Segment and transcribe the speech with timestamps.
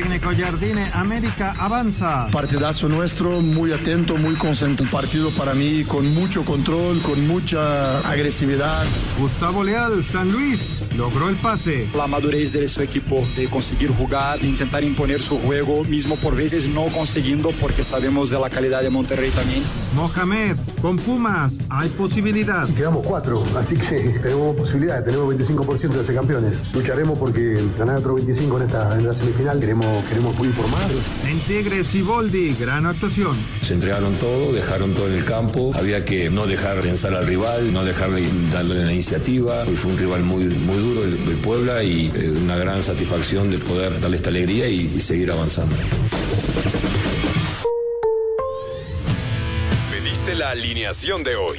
[0.00, 2.26] Técnico Jardine, América avanza.
[2.32, 4.70] Partidazo nuestro, muy atento, muy concentrado.
[4.80, 8.84] Un partido para mí con mucho control, con mucha agresividad.
[9.18, 11.88] Gustavo Leal, San Luis, logró el pase.
[11.94, 16.34] La madurez de su equipo de conseguir jugar, de intentar imponer su juego, mismo por
[16.34, 19.62] veces no consiguiendo porque sabemos de la calidad de Monterrey también.
[19.94, 22.66] Mohamed, con Pumas, hay posibilidad.
[22.68, 26.62] Quedamos cuatro, así que tenemos posibilidad, tenemos 25% de ser campeones.
[26.72, 30.90] Lucharemos porque ganar otro 25 en esta, en la semifinal, queremos, queremos por más.
[31.26, 33.36] En Tigres y Boldi, gran actuación.
[33.60, 37.72] Se entregaron todo, dejaron todo en el campo, había que no dejar pensar al rival,
[37.72, 39.64] no dejarle darle la iniciativa.
[39.66, 43.50] Y fue un rival muy, muy duro el, el Puebla y eh, una gran satisfacción
[43.50, 45.74] de poder darle esta alegría y, y seguir avanzando.
[49.90, 51.58] Pediste la alineación de hoy.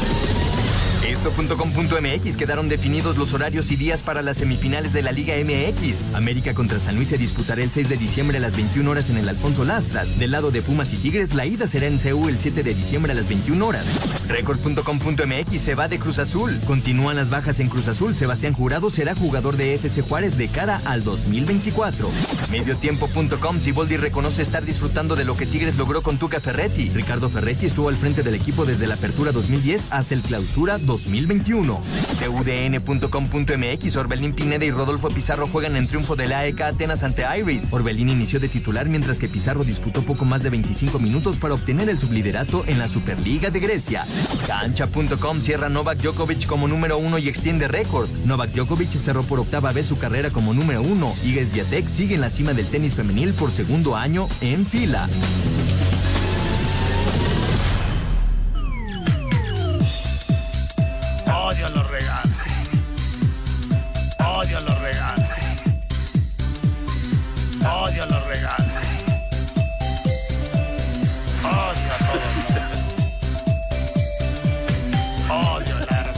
[1.23, 6.15] Esto.com.mx quedaron definidos los horarios y días para las semifinales de la Liga MX.
[6.15, 9.17] América contra San Luis se disputará el 6 de diciembre a las 21 horas en
[9.19, 10.17] el Alfonso Lastras.
[10.17, 13.11] Del lado de Pumas y Tigres, la ida será en CU el 7 de diciembre
[13.11, 13.85] a las 21 horas.
[14.29, 16.59] Record.com.mx se va de Cruz Azul.
[16.65, 18.15] Continúan las bajas en Cruz Azul.
[18.15, 22.09] Sebastián Jurado será jugador de FC Juárez de cara al 2024.
[22.49, 26.89] Mediotiempo.com Siboldi reconoce estar disfrutando de lo que Tigres logró con Tuca Ferretti.
[26.89, 30.79] Ricardo Ferretti estuvo al frente del equipo desde la apertura 2010 hasta el clausura
[31.11, 31.81] 2021.
[32.19, 37.63] TUDN.com.mx Orbelín Pineda y Rodolfo Pizarro juegan en triunfo del AEK Atenas ante Iris.
[37.71, 41.89] Orbelín inició de titular mientras que Pizarro disputó poco más de 25 minutos para obtener
[41.89, 44.05] el subliderato en la Superliga de Grecia.
[44.47, 48.09] Cancha.com cierra Novak Djokovic como número uno y extiende récord.
[48.25, 51.13] Novak Djokovic cerró por octava vez su carrera como número uno.
[51.25, 55.09] Iga Swiatek sigue en la cima del tenis femenil por segundo año en fila.
[61.71, 62.37] Los regalos.
[64.19, 65.27] Odio los regalos.
[67.59, 68.67] Odio los regalos.
[71.43, 72.11] Odio a.
[75.33, 76.15] Odio el árbol.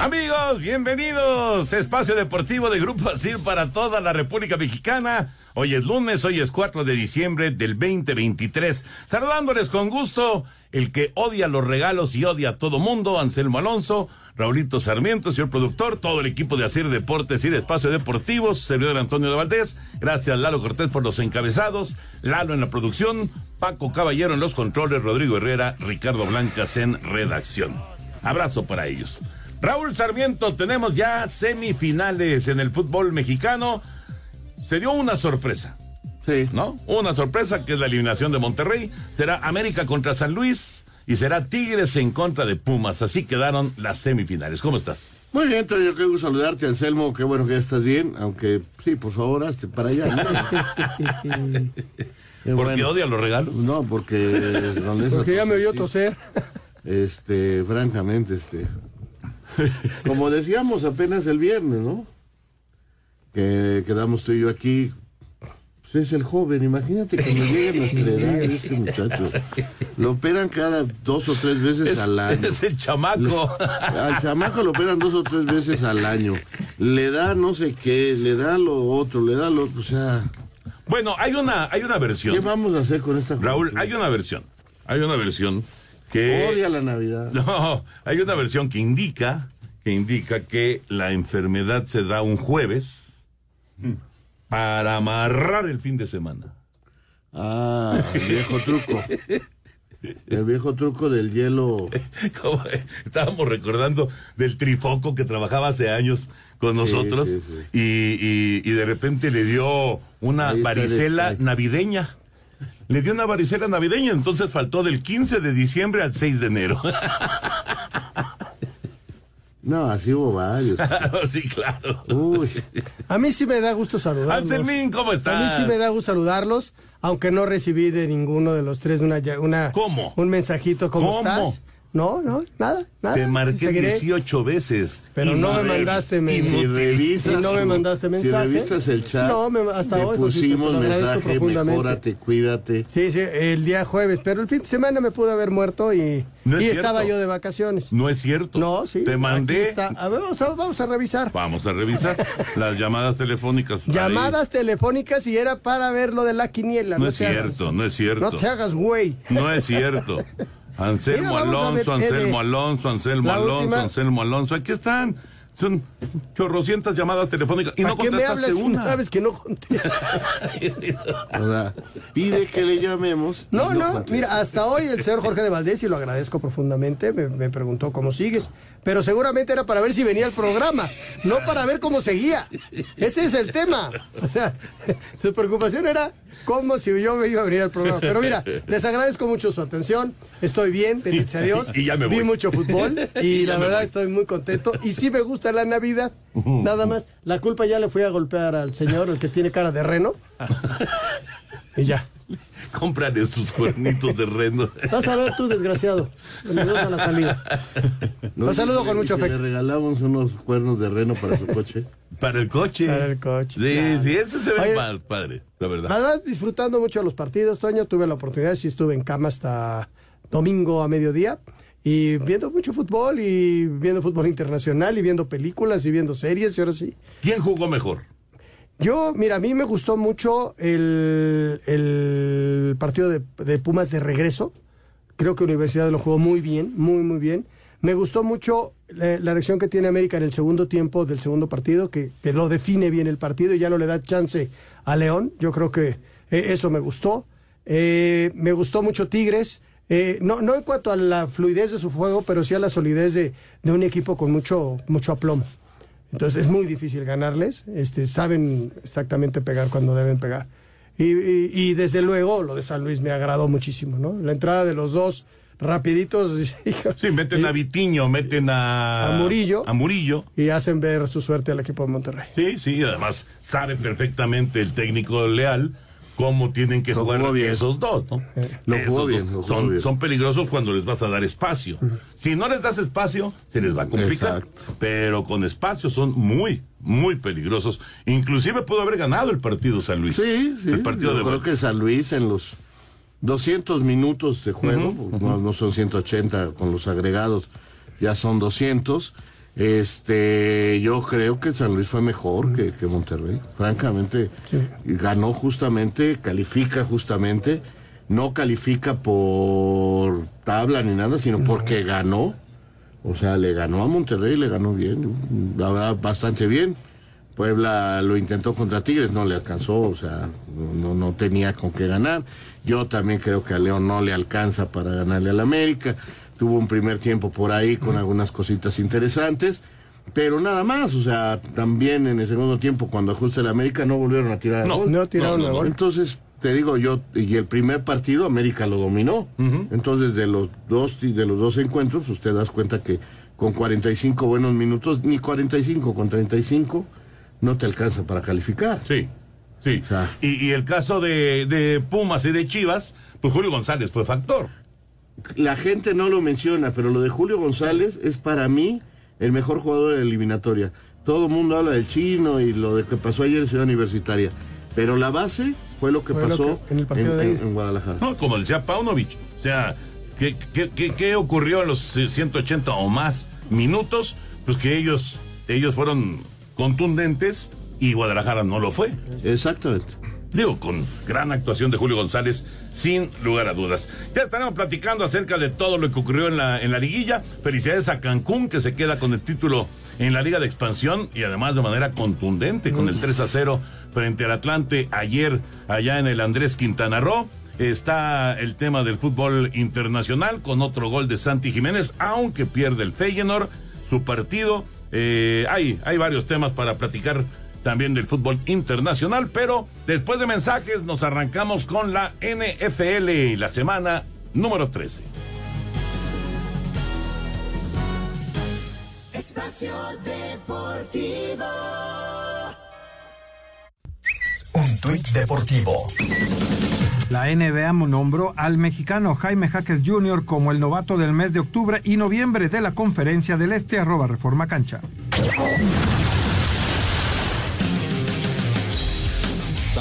[0.00, 1.72] Amigos, bienvenidos.
[1.72, 5.34] Espacio Deportivo de Grupo Asir para toda la República Mexicana.
[5.54, 8.84] Hoy es lunes, hoy es 4 de diciembre del 2023.
[9.06, 14.08] Saludándoles con gusto, el que odia los regalos y odia a todo mundo, Anselmo Alonso,
[14.36, 18.98] Raulito Sarmiento, señor productor, todo el equipo de Asir Deportes y de Espacio Deportivo, servidor
[18.98, 19.78] Antonio de Valdés.
[20.00, 25.02] Gracias Lalo Cortés por los encabezados, Lalo en la producción, Paco Caballero en los controles,
[25.02, 27.74] Rodrigo Herrera, Ricardo Blancas en redacción.
[28.22, 29.20] Abrazo para ellos.
[29.60, 33.82] Raúl Sarmiento, tenemos ya semifinales en el fútbol mexicano.
[34.64, 35.76] Se dio una sorpresa.
[36.28, 36.46] Sí.
[36.52, 36.78] ¿No?
[36.86, 38.90] Una sorpresa que es la eliminación de Monterrey.
[39.12, 43.00] Será América contra San Luis y será Tigres en contra de Pumas.
[43.00, 44.60] Así quedaron las semifinales.
[44.60, 45.22] ¿Cómo estás?
[45.32, 47.14] Muy bien, Toño, qué gusto saludarte, Anselmo.
[47.14, 50.06] Qué bueno que ya estás bien, aunque sí, por favor, hazte para allá.
[52.44, 52.56] ¿no?
[52.56, 53.54] ¿Por qué odia los regalos?
[53.54, 54.74] No, porque...
[55.10, 56.14] Porque ya me vio toser.
[56.84, 58.66] Este, francamente, este.
[60.06, 62.06] Como decíamos apenas el viernes, ¿no?
[63.32, 64.92] Que quedamos tú y yo aquí.
[65.94, 69.30] Es el joven, imagínate me llegue a nuestra edad de este muchacho.
[69.96, 72.46] Lo operan cada dos o tres veces Es, al año.
[72.46, 73.50] es el chamaco.
[73.58, 76.34] Al chamaco lo operan dos o tres veces al año.
[76.78, 79.80] Le da no sé qué, le da lo otro, le da lo otro.
[79.80, 80.24] O sea,
[80.86, 82.44] bueno, hay una, hay una ¿qué versión.
[82.44, 84.42] vamos a hacer con esta Raúl, hay una versión.
[84.86, 85.64] Hay una versión
[86.12, 86.48] que.
[86.52, 87.30] Odia la Navidad.
[87.32, 89.48] No, hay una versión que indica,
[89.84, 93.24] que indica que la enfermedad se da un jueves
[94.48, 96.54] para amarrar el fin de semana.
[97.32, 99.02] Ah, el viejo truco.
[100.28, 101.88] El viejo truco del hielo.
[102.40, 102.62] Como
[103.04, 107.58] Estábamos recordando del trifoco que trabajaba hace años con Sí, nosotros sí, sí.
[107.72, 112.16] Y, y- y de repente le dio una varicela navideña.
[112.88, 116.80] Le dio una varicela navideña, entonces faltó del 15 de diciembre al 6 de enero.
[119.68, 120.78] No, así hubo varios.
[121.30, 122.02] sí, claro.
[122.08, 122.50] Uy,
[123.06, 124.50] A mí sí me da gusto saludarlos.
[124.50, 125.34] Anselmín, ¿cómo estás?
[125.34, 126.72] A mí sí me da gusto saludarlos,
[127.02, 130.14] aunque no recibí de ninguno de los tres una, una ¿Cómo?
[130.16, 131.18] un mensajito, ¿cómo, ¿Cómo?
[131.18, 131.60] estás?
[131.90, 133.14] No, no, nada, nada.
[133.14, 133.88] Te marqué Seguiré.
[133.92, 135.04] 18 veces.
[135.14, 136.58] Pero no me mandaste mensaje.
[136.60, 138.46] Si revisas, Y no me mandaste mensaje.
[138.46, 142.84] Si revisas el chat, No, me- hasta te hoy, pusimos te mensaje, mejórate, cuídate.
[142.86, 146.26] Sí, sí, el día jueves, pero el fin de semana me pude haber muerto y,
[146.44, 146.80] No es y cierto.
[146.82, 147.90] estaba yo de vacaciones.
[147.90, 148.58] No es cierto.
[148.58, 149.02] No, sí.
[149.04, 149.74] Te mandé.
[149.96, 151.32] A ver, vamos a, vamos a revisar.
[151.32, 152.16] Vamos a revisar
[152.56, 153.88] las llamadas telefónicas.
[153.88, 153.94] Ahí.
[153.94, 156.98] Llamadas telefónicas y era para ver lo de la quiniela.
[156.98, 158.30] No, No, es te hagas- cierto, no es cierto.
[158.30, 159.16] No te hagas, güey.
[159.30, 160.18] No es cierto.
[160.78, 162.40] Anselmo Mira, a Alonso, ver, Anselmo.
[162.40, 163.82] Alonso, Anselmo Alonso, última.
[163.82, 164.54] Anselmo Alonso.
[164.54, 165.16] Aquí están.
[165.58, 165.82] Son
[166.36, 167.72] chorrocientas llamadas telefónicas.
[167.76, 168.84] Y ¿Para no qué me contestaste hablas si una.
[168.84, 169.92] sabes que no contestas?
[171.40, 171.74] O sea,
[172.12, 173.48] pide que le llamemos.
[173.50, 174.12] No, no, contesta.
[174.12, 177.90] mira, hasta hoy el señor Jorge de Valdés, y lo agradezco profundamente, me, me preguntó
[177.90, 178.50] cómo sigues,
[178.84, 180.88] pero seguramente era para ver si venía el programa,
[181.24, 182.46] no para ver cómo seguía.
[182.96, 183.90] Ese es el tema.
[184.22, 184.54] O sea,
[185.20, 186.12] su preocupación era
[186.44, 188.00] cómo si yo me iba a venir al programa.
[188.00, 192.08] Pero mira, les agradezco mucho su atención, estoy bien, bendito a Dios, Y ya me
[192.08, 192.24] vi voy.
[192.24, 193.86] mucho fútbol y la verdad voy.
[193.86, 194.72] estoy muy contento.
[194.82, 197.08] Y sí me gusta la Navidad, nada más.
[197.24, 200.14] La culpa ya le fui a golpear al señor, el que tiene cara de reno.
[201.76, 202.04] Y ya.
[202.78, 204.68] Compran esos cuernitos de reno.
[204.92, 206.10] Vas a ver tú, desgraciado.
[206.44, 207.62] Me gusta la salida.
[208.36, 209.36] Los saludo con mucho afecto.
[209.36, 211.84] Le regalamos unos cuernos de reno para su coche.
[212.20, 212.86] Para el coche.
[212.86, 213.60] Para el coche.
[213.60, 214.02] Sí, claro.
[214.02, 215.92] sí, eso se ve Oye, más padre, la verdad.
[215.92, 219.88] Además, disfrutando mucho de los partidos, Toño, tuve la oportunidad, sí estuve en cama hasta
[220.28, 221.38] domingo a mediodía
[221.84, 226.60] y viendo mucho fútbol y viendo fútbol internacional y viendo películas y viendo series y
[226.60, 226.94] ahora sí.
[227.22, 228.00] ¿Quién jugó mejor?
[228.78, 234.52] Yo, mira, a mí me gustó mucho el, el partido de, de Pumas de regreso.
[235.16, 237.46] Creo que Universidad lo jugó muy bien, muy, muy bien.
[237.80, 241.90] Me gustó mucho la, reacción que tiene América en el segundo tiempo del segundo partido,
[241.90, 244.50] que, que lo define bien el partido y ya no le da chance
[244.84, 245.32] a León.
[245.38, 245.96] Yo creo que
[246.30, 247.26] eh, eso me gustó.
[247.66, 249.62] Eh, me gustó mucho Tigres.
[249.88, 252.68] Eh, no, no en cuanto a la fluidez de su juego, pero sí a la
[252.68, 253.32] solidez de,
[253.62, 255.44] de un equipo con mucho, mucho aplomo.
[256.12, 260.46] Entonces es muy difícil ganarles, este, saben exactamente pegar cuando deben pegar.
[260.96, 264.16] Y, y- y desde luego lo de San Luis me agradó muchísimo, ¿no?
[264.20, 265.26] La entrada de los dos
[265.60, 266.32] rapiditos
[266.96, 269.14] Sí, meten a Vitiño, meten a...
[269.16, 269.64] A Murillo.
[269.68, 270.24] A Murillo.
[270.36, 272.26] y hacen ver su suerte al equipo de Monterrey.
[272.34, 275.74] Sí, sí, además sabe perfectamente el técnico leal
[276.18, 277.50] cómo tienen que Lo jugar bien.
[277.52, 278.20] esos dos, ¿no?
[278.66, 279.80] Lo Esos dos son, bien.
[279.80, 281.78] son peligrosos cuando les vas a dar espacio.
[282.14, 284.38] Si no les das espacio, se les va a complicar.
[284.38, 284.74] Exacto.
[284.80, 287.80] Pero con espacio son muy, muy peligrosos.
[288.04, 290.16] Inclusive pudo haber ganado el partido San Luis.
[290.16, 290.70] Sí, sí.
[290.70, 292.54] El partido Yo de creo que San Luis en los
[293.20, 297.48] 200 minutos de juego, No, no son 180 con los agregados,
[298.00, 299.14] ya son 200.
[299.58, 303.40] Este, yo creo que San Luis fue mejor que, que Monterrey.
[303.56, 304.30] Francamente,
[304.84, 307.60] ganó justamente, califica justamente,
[308.08, 312.34] no califica por tabla ni nada, sino porque ganó.
[313.02, 316.76] O sea, le ganó a Monterrey, le ganó bien, la verdad, bastante bien.
[317.34, 320.28] Puebla lo intentó contra Tigres, no le alcanzó, o sea,
[320.80, 322.24] no, no tenía con qué ganar.
[322.68, 325.96] Yo también creo que a León no le alcanza para ganarle al América.
[326.36, 329.62] Tuvo un primer tiempo por ahí con algunas cositas interesantes,
[330.12, 333.96] pero nada más, o sea, también en el segundo tiempo, cuando ajusta el América, no
[333.96, 334.92] volvieron a tirar No, gol.
[334.92, 335.66] No tiraron no, gol.
[335.66, 339.28] Entonces, te digo yo, y el primer partido América lo dominó.
[339.70, 343.00] Entonces, de los dos de los dos encuentros, usted das cuenta que
[343.36, 346.84] con 45 buenos minutos, ni 45, con 35
[347.40, 348.80] no te alcanza para calificar.
[348.86, 349.08] Sí,
[349.62, 349.82] sí.
[349.84, 350.08] O sea.
[350.22, 354.48] y, y el caso de, de Pumas y de Chivas, pues Julio González fue factor.
[355.36, 358.80] La gente no lo menciona, pero lo de Julio González es para mí
[359.18, 360.72] el mejor jugador de la eliminatoria.
[361.04, 364.30] Todo el mundo habla del chino y lo de que pasó ayer en Ciudad Universitaria,
[364.76, 367.32] pero la base fue lo que Fue lo pasó que- en el partido de en-
[367.36, 367.42] ida.
[367.42, 367.98] en Guadalajara.
[368.00, 369.74] No, como decía Paunovic, o sea,
[370.18, 374.16] ¿qué, qué, qué- qué ocurrió en los eh, 180 o más minutos?
[374.46, 375.16] Pues que ellos,
[375.48, 376.20] ellos fueron
[376.54, 378.92] contundentes y Guadalajara no lo fue.
[379.24, 379.86] Exactamente.
[380.32, 383.88] Digo, con gran actuación de Julio González, sin lugar a dudas.
[384.14, 387.22] Ya estaremos platicando acerca de todo lo que ocurrió en la, en la liguilla.
[387.42, 389.66] Felicidades a Cancún, que se queda con el título
[389.98, 393.60] en la Liga de Expansión y además de manera contundente con el 3 a 0
[393.92, 397.28] frente al Atlante ayer allá en el Andrés Quintana Roo.
[397.58, 402.92] Está el tema del fútbol internacional con otro gol de Santi Jiménez, aunque pierde el
[402.92, 403.48] Feyenoord
[403.88, 404.64] su partido.
[404.92, 407.24] Eh, hay, hay varios temas para platicar
[407.68, 414.04] también del fútbol internacional, pero después de mensajes nos arrancamos con la NFL, la semana
[414.32, 415.02] número 13.
[419.12, 421.44] Espacio Deportivo.
[424.54, 425.76] Un tuit deportivo.
[427.10, 430.24] La NBA nombró al mexicano Jaime Jaques Jr.
[430.24, 434.06] como el novato del mes de octubre y noviembre de la Conferencia del Este, arroba
[434.06, 434.80] Reforma Cancha.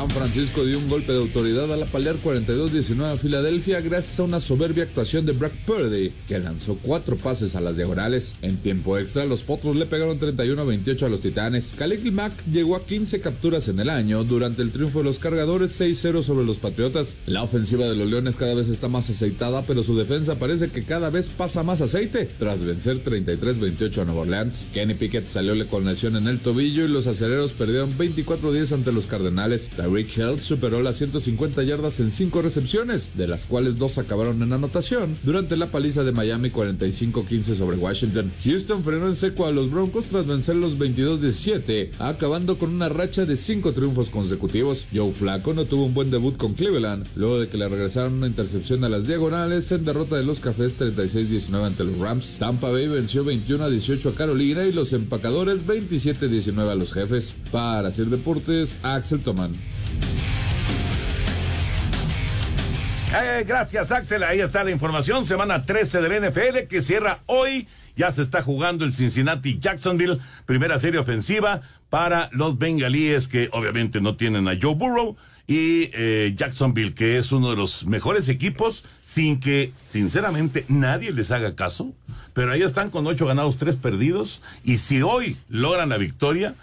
[0.07, 4.39] San Francisco dio un golpe de autoridad al apalear 42-19 a Filadelfia gracias a una
[4.39, 8.35] soberbia actuación de Brock Purdy, que lanzó cuatro pases a las diagonales.
[8.41, 11.73] En tiempo extra, los Potros le pegaron 31-28 a los Titanes.
[11.77, 15.77] Khalil Mack llegó a 15 capturas en el año durante el triunfo de los cargadores
[15.77, 17.15] 6-0 sobre los Patriotas.
[17.25, 20.85] La ofensiva de los Leones cada vez está más aceitada, pero su defensa parece que
[20.85, 24.67] cada vez pasa más aceite tras vencer 33-28 a Nueva Orleans.
[24.73, 29.05] Kenny Pickett salió con lesión en el tobillo y los aceleros perdieron 24-10 ante los
[29.05, 29.69] Cardenales.
[29.97, 34.53] Tyreek Hill superó las 150 yardas en 5 recepciones, de las cuales dos acabaron en
[34.53, 38.31] anotación, durante la paliza de Miami 45-15 sobre Washington.
[38.43, 43.25] Houston frenó en seco a los Broncos tras vencer los 22-17, acabando con una racha
[43.25, 44.85] de 5 triunfos consecutivos.
[44.93, 48.27] Joe Flacco no tuvo un buen debut con Cleveland, luego de que le regresaron una
[48.27, 52.37] intercepción a las diagonales en derrota de los Cafés 36-19 ante los Rams.
[52.37, 57.35] Tampa Bay venció 21-18 a Carolina y los empacadores 27-19 a los jefes.
[57.51, 59.53] Para Sir Deportes, Axel Toman.
[63.23, 64.23] Eh, gracias, Axel.
[64.23, 65.25] Ahí está la información.
[65.25, 67.67] Semana 13 del NFL que cierra hoy.
[67.95, 74.01] Ya se está jugando el Cincinnati Jacksonville, primera serie ofensiva para los bengalíes que obviamente
[74.01, 75.15] no tienen a Joe Burrow
[75.47, 81.31] y eh, Jacksonville que es uno de los mejores equipos sin que sinceramente nadie les
[81.31, 81.93] haga caso.
[82.33, 86.53] Pero ahí están con ocho ganados, tres perdidos y si hoy logran la victoria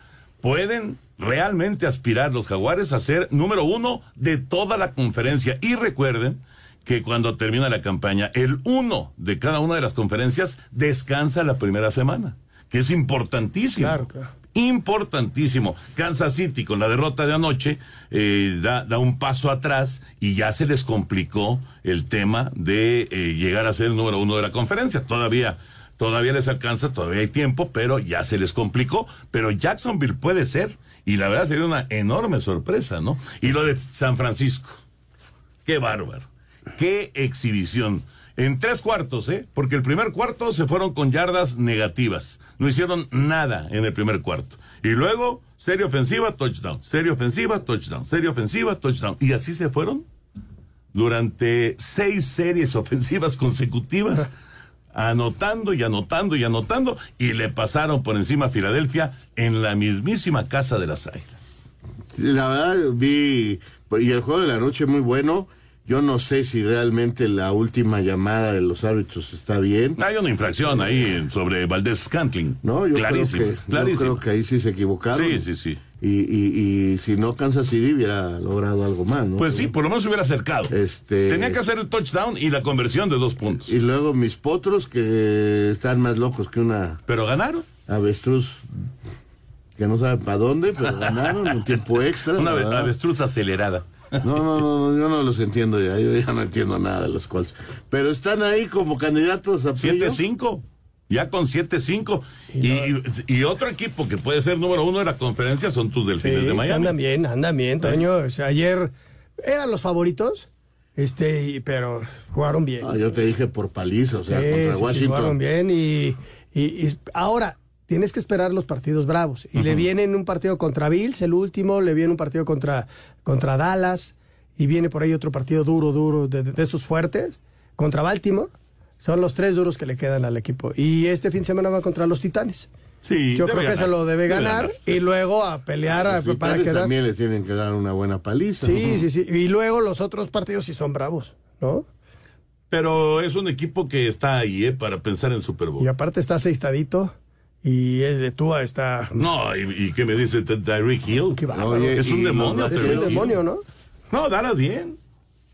[0.44, 5.56] pueden realmente aspirar los jaguares a ser número uno de toda la conferencia.
[5.62, 6.38] Y recuerden
[6.84, 11.56] que cuando termina la campaña, el uno de cada una de las conferencias descansa la
[11.56, 12.36] primera semana,
[12.68, 13.86] que es importantísimo.
[13.86, 14.28] Claro, claro.
[14.52, 15.76] Importantísimo.
[15.94, 17.78] Kansas City con la derrota de anoche
[18.10, 23.34] eh, da, da, un paso atrás y ya se les complicó el tema de eh,
[23.34, 25.06] llegar a ser el número uno de la conferencia.
[25.06, 25.56] Todavía
[26.04, 29.06] todavía les alcanza, todavía hay tiempo, pero ya se les complicó.
[29.30, 33.18] Pero Jacksonville puede ser, y la verdad sería una enorme sorpresa, ¿no?
[33.40, 34.68] Y lo de San Francisco,
[35.64, 36.26] qué bárbaro,
[36.76, 38.02] qué exhibición.
[38.36, 39.46] En tres cuartos, ¿eh?
[39.54, 42.38] Porque el primer cuarto se fueron con yardas negativas.
[42.58, 44.56] No hicieron nada en el primer cuarto.
[44.82, 46.82] Y luego, serie ofensiva, touchdown.
[46.82, 48.04] Serie ofensiva, touchdown.
[48.04, 49.16] Serie ofensiva, touchdown.
[49.20, 50.04] Y así se fueron
[50.92, 54.28] durante seis series ofensivas consecutivas
[54.94, 60.48] anotando y anotando y anotando y le pasaron por encima a Filadelfia en la mismísima
[60.48, 61.64] casa de las Águilas.
[62.18, 63.58] La verdad vi
[64.00, 65.48] y el juego de la noche muy bueno.
[65.86, 69.96] Yo no sé si realmente la última llamada de los árbitros está bien.
[70.02, 72.56] Hay una infracción ahí sobre Valdés Scantling.
[72.62, 74.06] No, yo clarísimo, creo que, clarísimo.
[74.06, 75.18] Yo creo que ahí sí se equivocaron.
[75.18, 75.78] Sí, sí, sí.
[76.04, 79.38] Y, y, y si no Kansas City hubiera logrado algo más, ¿no?
[79.38, 80.68] Pues sí, por lo menos se hubiera acercado.
[80.68, 81.30] Este...
[81.30, 83.70] Tenía que hacer el touchdown y la conversión de dos puntos.
[83.70, 87.00] Y luego mis potros que están más locos que una...
[87.06, 87.62] Pero ganaron.
[87.88, 88.58] Avestruz
[89.78, 92.34] que no sabe para dónde, pero ganaron un tiempo extra.
[92.34, 93.84] Una avestruz acelerada.
[94.10, 97.26] No, no, no, yo no los entiendo ya, yo ya no entiendo nada de los
[97.26, 97.54] Colts.
[97.90, 100.62] Pero están ahí como candidatos a 7-5,
[101.14, 102.22] ya con 7-5.
[102.54, 106.06] Y, y, y, otro equipo que puede ser número uno de la conferencia son tus
[106.06, 106.74] delfines sí, de Miami.
[106.74, 108.16] Andan bien, andan bien, Toño.
[108.16, 108.90] O sea, ayer
[109.42, 110.50] eran los favoritos,
[110.96, 112.02] este, pero
[112.32, 112.86] jugaron bien.
[112.86, 114.94] Ah, yo te dije por paliza, o sea, sí, contra sí, Washington.
[114.94, 116.16] Sí, jugaron bien y,
[116.52, 119.48] y ahora tienes que esperar los partidos bravos.
[119.52, 119.64] Y uh -huh.
[119.64, 122.86] le vienen un partido contra Bills, el último, le viene un partido contra,
[123.22, 124.16] contra Dallas,
[124.56, 127.40] y viene por ahí otro partido duro, duro, de, de, esos fuertes,
[127.76, 128.50] contra Baltimore.
[129.04, 130.72] Son los tres duros que le quedan al equipo.
[130.74, 132.70] Y este fin de semana va contra los Titanes.
[133.06, 133.72] Sí, Yo creo ganar.
[133.72, 136.82] que se lo debe ganar, debe ganar y luego a pelear a, los para quedar.
[136.82, 138.66] también le tienen que dar una buena paliza.
[138.66, 138.98] Sí, ¿no?
[138.98, 139.26] sí, sí.
[139.28, 141.84] Y luego los otros partidos sí son bravos, ¿no?
[142.70, 144.72] Pero es un equipo que está ahí, ¿eh?
[144.72, 145.84] Para pensar en Super Bowl.
[145.84, 147.14] Y aparte está aceitadito.
[147.62, 149.08] Y el de Tua está.
[149.14, 151.34] No, ¿y, y qué me dice Tyreek Hill?
[151.36, 152.66] Qué Oye, es un demonio.
[152.66, 153.58] Es un demonio, ¿no?
[154.12, 154.98] No, Dallas bien.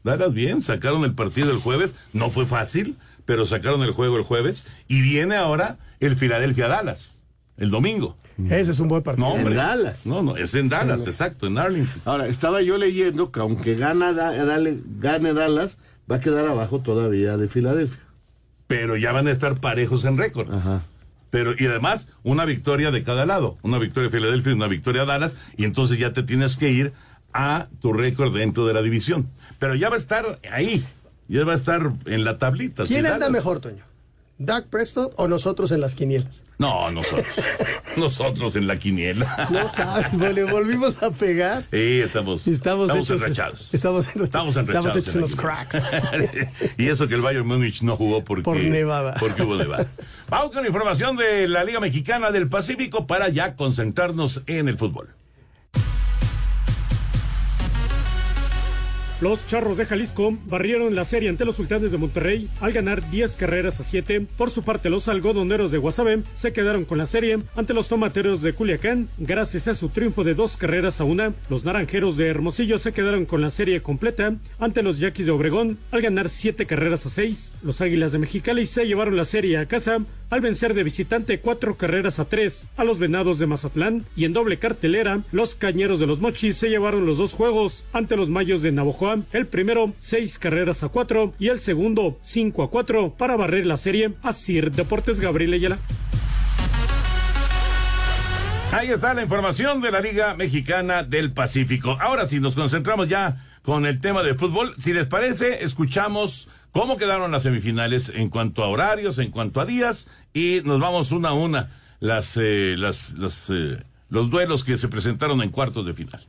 [0.03, 0.63] Dallas bien.
[0.63, 1.95] Sacaron el partido el jueves.
[2.13, 2.97] No fue fácil,
[3.31, 4.67] pero sacaron el juego el jueves.
[4.89, 7.21] Y viene ahora el Philadelphia Dallas.
[7.57, 8.17] El domingo.
[8.51, 9.29] Ese es un buen partido.
[9.29, 9.53] No, hombre.
[9.53, 10.05] En Dallas.
[10.05, 12.03] No, no, es en Dallas, exacto, en Arlington.
[12.07, 15.79] Ahora, estaba yo leyendo que aunque gana, dale, gane Dallas,
[16.11, 18.01] va a quedar abajo todavía de Filadelfia.
[18.67, 20.53] Pero ya van a estar parejos en récord.
[20.53, 20.83] Ajá
[21.31, 25.03] pero y además una victoria de cada lado, una victoria de Filadelfia y una victoria
[25.03, 26.93] de Dallas, y entonces ya te tienes que ir
[27.33, 29.31] a tu récord dentro de la división.
[29.61, 30.85] Pero ya va a estar ahí,
[31.39, 32.85] ya va a estar en la tablita.
[32.85, 33.31] ¿Quién si anda Dallas.
[33.31, 33.85] mejor, Toño?
[34.43, 36.45] Dak Prescott o nosotros en las quinielas.
[36.57, 37.27] No, nosotros.
[37.99, 39.49] nosotros en la quiniela.
[39.51, 41.63] No sabes, le volvimos a pegar.
[41.71, 43.75] Sí, estamos, Estamos estamos hechos- enrachados.
[43.75, 44.25] Estamos enrachados.
[44.25, 44.97] Estamos enrachados.
[44.97, 46.43] Estamos hechos en quiniela.
[46.49, 46.75] cracks.
[46.79, 49.15] y eso que el Bayern Múnich no jugó porque, Por nevada.
[49.21, 49.87] porque hubo nevada.
[50.31, 55.09] Vamos con información de la Liga Mexicana del Pacífico para ya concentrarnos en el fútbol.
[59.21, 63.37] Los Charros de Jalisco barrieron la serie ante los Sultanes de Monterrey al ganar 10
[63.37, 64.27] carreras a 7.
[64.39, 68.41] Por su parte, los algodoneros de Guasave se quedaron con la serie ante los tomateros
[68.41, 71.35] de Culiacán gracias a su triunfo de dos carreras a una.
[71.51, 75.77] Los naranjeros de Hermosillo se quedaron con la serie completa ante los Yaquis de Obregón
[75.91, 77.53] al ganar 7 carreras a 6.
[77.63, 79.99] Los Águilas de Mexicali se llevaron la serie a casa
[80.31, 84.33] al vencer de visitante 4 carreras a 3 a los Venados de Mazatlán y en
[84.33, 88.63] doble cartelera, los Cañeros de los Mochis se llevaron los dos juegos ante los Mayos
[88.63, 93.37] de Navojoa, el primero 6 carreras a 4 y el segundo 5 a 4 para
[93.37, 95.79] barrer la serie a Sir Deportes Gabriel Ayala.
[98.73, 101.99] Ahí está la información de la Liga Mexicana del Pacífico.
[102.01, 104.75] Ahora sí, nos concentramos ya con el tema de fútbol.
[104.79, 109.67] Si les parece, escuchamos cómo quedaron las semifinales en cuanto a horarios, en cuanto a
[109.67, 113.15] días, y nos vamos una a una las, eh, las,
[113.51, 116.23] eh, los duelos que se presentaron en cuartos de final.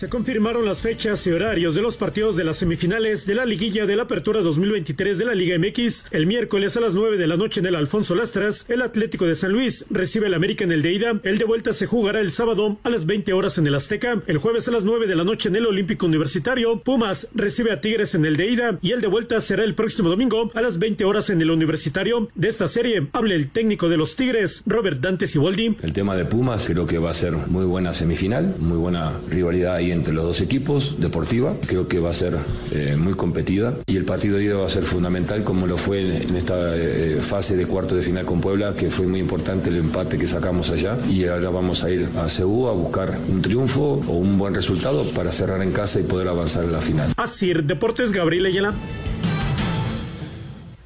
[0.00, 3.84] Se confirmaron las fechas y horarios de los partidos de las semifinales de la liguilla
[3.84, 6.06] de la Apertura 2023 de la Liga MX.
[6.10, 9.34] El miércoles a las 9 de la noche en el Alfonso Lastras, el Atlético de
[9.34, 11.20] San Luis recibe al América en el de ida.
[11.22, 14.22] El de vuelta se jugará el sábado a las 20 horas en el Azteca.
[14.26, 17.82] El jueves a las 9 de la noche en el Olímpico Universitario, Pumas recibe a
[17.82, 20.78] Tigres en el de ida y el de vuelta será el próximo domingo a las
[20.78, 22.30] 20 horas en el Universitario.
[22.34, 25.76] De esta serie habla el técnico de los Tigres, Robert Dante Siboldi.
[25.82, 29.74] El tema de Pumas creo que va a ser muy buena semifinal, muy buena rivalidad
[29.74, 31.54] ahí entre los dos equipos, deportiva.
[31.66, 32.36] Creo que va a ser
[32.72, 36.00] eh, muy competida y el partido de ida va a ser fundamental como lo fue
[36.00, 39.76] en, esta eh, fase de cuarto de final con Puebla, que fue muy importante el
[39.76, 44.02] empate que sacamos allá y ahora vamos a ir a Ceú a buscar un triunfo
[44.06, 47.12] o un buen resultado para cerrar en casa y poder avanzar en la final.
[47.16, 48.74] Asir Deportes Gabriel Ayala.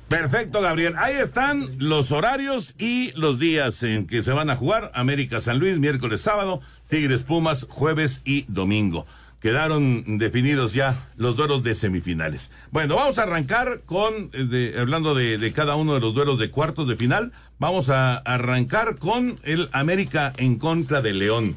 [0.09, 0.95] Perfecto, Gabriel.
[0.99, 4.93] Ahí están los horarios y los días en que se van a jugar.
[4.95, 6.61] América San Luis, miércoles, sábado.
[6.89, 9.07] Tigres Pumas, jueves y domingo.
[9.41, 12.51] Quedaron definidos ya los duelos de semifinales.
[12.71, 16.51] Bueno, vamos a arrancar con, eh, hablando de, de cada uno de los duelos de
[16.51, 21.57] cuartos de final, vamos a arrancar con el América en contra de León.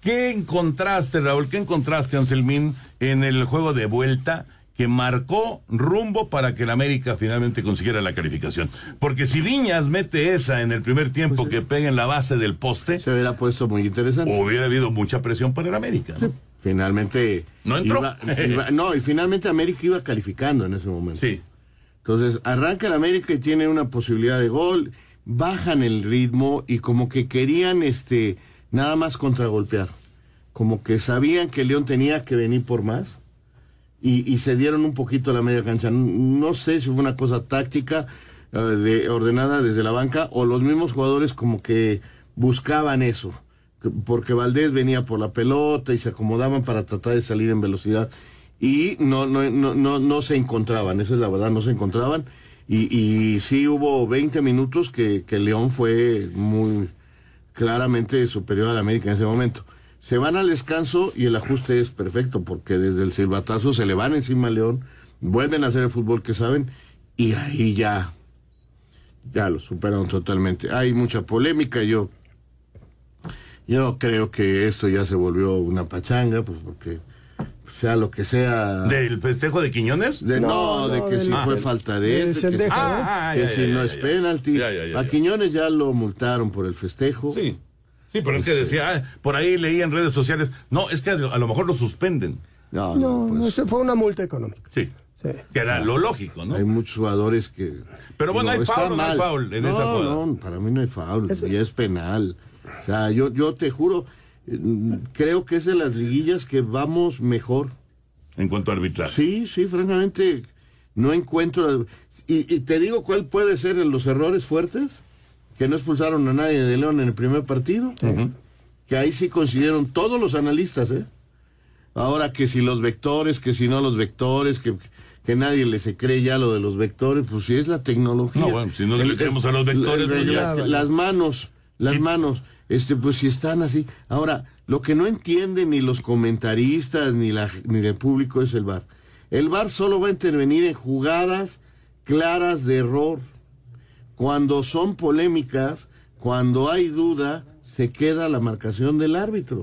[0.00, 1.48] ¿Qué encontraste, Raúl?
[1.48, 4.46] ¿Qué encontraste, Anselmín, en el juego de vuelta
[4.80, 8.70] que marcó rumbo para que el América finalmente consiguiera la calificación?
[8.98, 12.54] Porque si Viñas mete esa en el primer tiempo que pega en la base del
[12.56, 14.34] poste, se hubiera puesto muy interesante.
[14.34, 16.14] Hubiera habido mucha presión para el América.
[16.18, 16.32] ¿no?
[16.62, 17.44] Finalmente.
[17.64, 17.98] ¿No entró?
[17.98, 18.16] iba-
[18.46, 21.20] iba- no, y finalmente América iba calificando en ese momento.
[21.20, 21.42] Sí.
[21.98, 24.92] Entonces, arranca el América y tiene una posibilidad de gol,
[25.26, 28.38] bajan el ritmo y como que querían este
[28.70, 29.88] nada más contragolpear.
[30.54, 33.18] Como que sabían que León tenía que venir por más
[34.02, 35.90] y, y se dieron un poquito a la media cancha.
[35.90, 38.06] No sé si fue una cosa táctica
[38.52, 42.00] eh, de, ordenada desde la banca o los mismos jugadores como que
[42.36, 43.32] buscaban eso.
[43.82, 47.60] Que- Porque Valdés venía por la pelota y se acomodaban para tratar de salir en
[47.60, 48.10] velocidad
[48.58, 52.24] y no, no, no, no, no se encontraban, esa es la verdad, no se encontraban.
[52.68, 56.88] Y, y sí hubo 20 minutos que, que León fue muy
[57.52, 59.64] claramente superior al América en ese momento.
[60.00, 63.94] Se van al descanso y el ajuste es perfecto porque desde el silbatazo se le
[63.94, 64.80] van encima a León,
[65.20, 66.70] vuelven a hacer el fútbol que saben
[67.16, 68.12] y ahí ya,
[69.34, 70.72] ya lo superaron totalmente.
[70.72, 72.08] Hay mucha polémica, yo,
[73.66, 76.98] yo creo que esto ya se volvió una pachanga, pues porque
[77.78, 78.82] sea lo que sea.
[78.88, 80.24] ¿Del festejo de Quiñones?
[80.26, 82.86] De, no, de que si fue falta de, de que, Sendejo, si- ¿no?
[83.04, 84.52] Ah, que ya, si ya, no ya, es penalti.
[84.58, 85.08] Ya, ya, ya, a ya.
[85.10, 87.32] Quiñones ya lo multaron por el festejo.
[87.32, 87.58] Sí.
[88.12, 91.10] Sí, pero es que decía, ah, por ahí leí en redes sociales, no, es que
[91.10, 92.38] a lo a lo mejor lo suspenden.
[92.72, 94.68] No, No, no, eso fue una multa económica.
[94.74, 94.88] Sí.
[95.52, 96.54] Que era lo lógico, ¿no?
[96.54, 97.74] Hay muchos jugadores que.
[98.16, 100.14] Pero bueno, ¿hay está foul o no hay foul en no, esa jugada?
[100.14, 102.36] No, para mí no hay foul, y es penal.
[102.82, 104.06] O sea, yo, yo te juro,
[104.46, 104.58] eh,
[105.12, 107.68] creo que es de las liguillas que vamos mejor.
[108.38, 109.14] En cuanto a arbitraje.
[109.14, 110.42] Sí, sí, francamente,
[110.94, 111.84] no encuentro.
[112.26, 115.00] Y, y te digo cuál puede ser los errores fuertes:
[115.60, 117.92] que no expulsaron a nadie de León en el primer partido.
[118.88, 121.04] Que ahí sí coincidieron todos los analistas, ¿eh?
[121.94, 124.74] Ahora que si los vectores, que si no los vectores, que,
[125.26, 128.40] que nadie le se cree ya lo de los vectores, pues si es la tecnología.
[128.40, 132.42] No, bueno, si no le creemos a los vectores, pues la- las manos, las manos,
[132.70, 133.84] este, pues si están así.
[134.08, 138.64] Ahora, lo que no entienden ni los comentaristas ni, la, ni el público es el
[138.64, 138.84] VAR.
[139.30, 141.58] El VAR solo va a intervenir en jugadas
[142.04, 143.18] claras de error.
[144.20, 149.62] Cuando son polémicas, cuando hay duda, se queda la marcación del árbitro.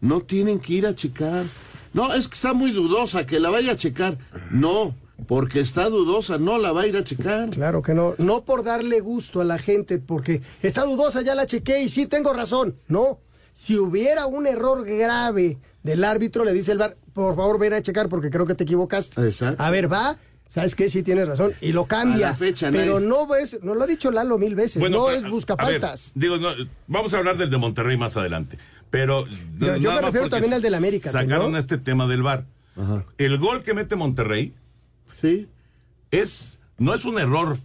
[0.00, 1.44] No tienen que ir a checar.
[1.92, 4.16] No, es que está muy dudosa, que la vaya a checar.
[4.50, 4.94] No,
[5.26, 7.50] porque está dudosa, no la va a ir a checar.
[7.50, 8.14] Claro que no.
[8.16, 12.06] No por darle gusto a la gente, porque está dudosa, ya la chequé y sí
[12.06, 12.76] tengo razón.
[12.86, 13.20] No.
[13.52, 17.82] Si hubiera un error grave del árbitro, le dice el bar, por favor ven a
[17.82, 19.20] checar porque creo que te equivocaste.
[19.22, 19.62] Exacto.
[19.62, 20.16] A ver, va.
[20.48, 20.88] ¿Sabes qué?
[20.88, 21.52] Sí tienes razón.
[21.60, 22.28] Y lo cambia.
[22.28, 24.80] A la fecha, pero no ves, no lo ha dicho Lalo mil veces.
[24.80, 26.12] Bueno, no es busca a ver, faltas.
[26.14, 26.48] digo, no,
[26.86, 28.58] vamos a hablar del de Monterrey más adelante.
[28.90, 29.26] Pero
[29.58, 31.58] Yo- me refiero también al del América, Sacaron ¿no?
[31.58, 32.46] este tema del bar.
[33.18, 34.54] El gol que mete Monterrey.
[35.20, 35.48] Sí.
[36.10, 37.58] Es, no es un error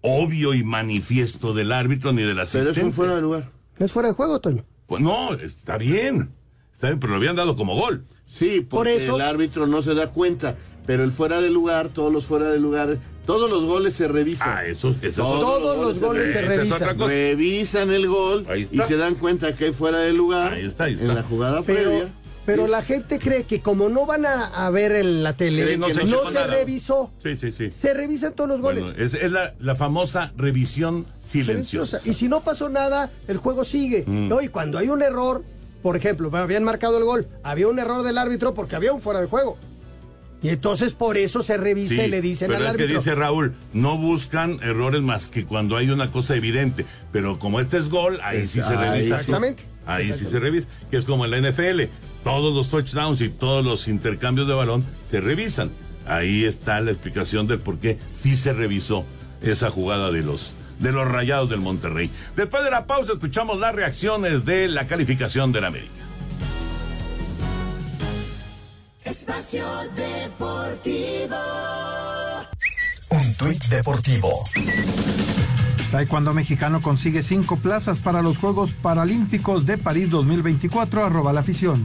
[0.00, 2.80] obvio y manifiesto del árbitro ni del Pero asistente.
[2.80, 3.50] es un fuera de lugar.
[3.78, 4.64] No es fuera de juego, Toño.
[4.86, 6.30] Pues no, está bien.
[6.78, 8.04] Está bien, pero lo habían dado como gol.
[8.32, 10.56] Sí, porque eso- el árbitro no se da cuenta.
[10.86, 14.48] Pero el fuera de lugar, todos los fuera de lugar, todos los goles se revisan.
[14.48, 16.76] Ah, eso, eso es Todos los goles se Esa es revisan.
[16.76, 17.08] otra cosa.
[17.14, 20.94] Revisan el gol y se dan cuenta que hay fuera de lugar Ahí está, ahí
[20.94, 21.06] está.
[21.06, 22.08] en la jugada Pero, previa.
[22.46, 22.70] pero Sí.
[22.70, 25.88] la gente cree que como no van a, a ver en la tele, Sí, no
[25.88, 27.10] no se revisó.
[27.22, 27.70] Sí, sí, sí.
[27.72, 28.84] Se revisan todos los goles.
[28.84, 32.00] Bueno, es, es la, la famosa revisión silenciosa.
[32.06, 34.04] Y si no pasó nada, el juego sigue.
[34.06, 34.28] Mm.
[34.28, 35.42] No, y cuando hay un error,
[35.82, 39.20] por ejemplo, habían marcado el gol, había un error del árbitro porque había un fuera
[39.20, 39.56] de juego.
[40.40, 42.86] Y entonces por eso se revisa Sí, y le dicen pero al es árbitro.
[42.86, 46.86] que dice Raúl, no buscan errores más que cuando hay una cosa evidente.
[47.10, 49.16] Pero como este es gol, ahí sí se revisa.
[49.16, 49.64] Exactamente.
[49.84, 50.68] Ahí sí se revisa.
[50.92, 51.82] Que es como en la NFL.
[52.22, 55.70] Todos los touchdowns y todos los intercambios de balón se revisan.
[56.06, 59.04] Ahí está la explicación del por qué sí se revisó
[59.42, 62.10] esa jugada de los de los rayados del Monterrey.
[62.36, 65.92] Después de la pausa escuchamos las reacciones de la calificación del América.
[69.04, 69.64] Espacio
[69.96, 71.36] Deportivo.
[73.10, 74.44] Un tuit deportivo.
[75.90, 81.82] Taekwondo mexicano consigue cinco plazas para los Juegos Paralímpicos de París 2024, arroba la afición.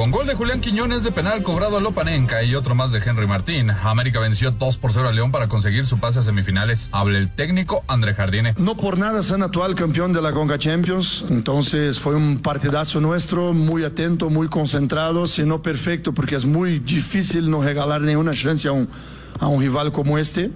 [0.00, 3.26] Con gol de Julián Quiñones de penal cobrado a Lopanenka y otro más de Henry
[3.26, 6.88] Martín, América venció 2 por 0 a León para conseguir su pase a semifinales.
[6.90, 8.54] Habla el técnico André Jardine.
[8.56, 13.52] No por nada San actual campeón de la Conca Champions, entonces fue un partidazo nuestro,
[13.52, 18.68] muy atento, muy concentrado, si no perfecto, porque es muy difícil no regalar ninguna chance
[18.68, 20.50] a un rival como este.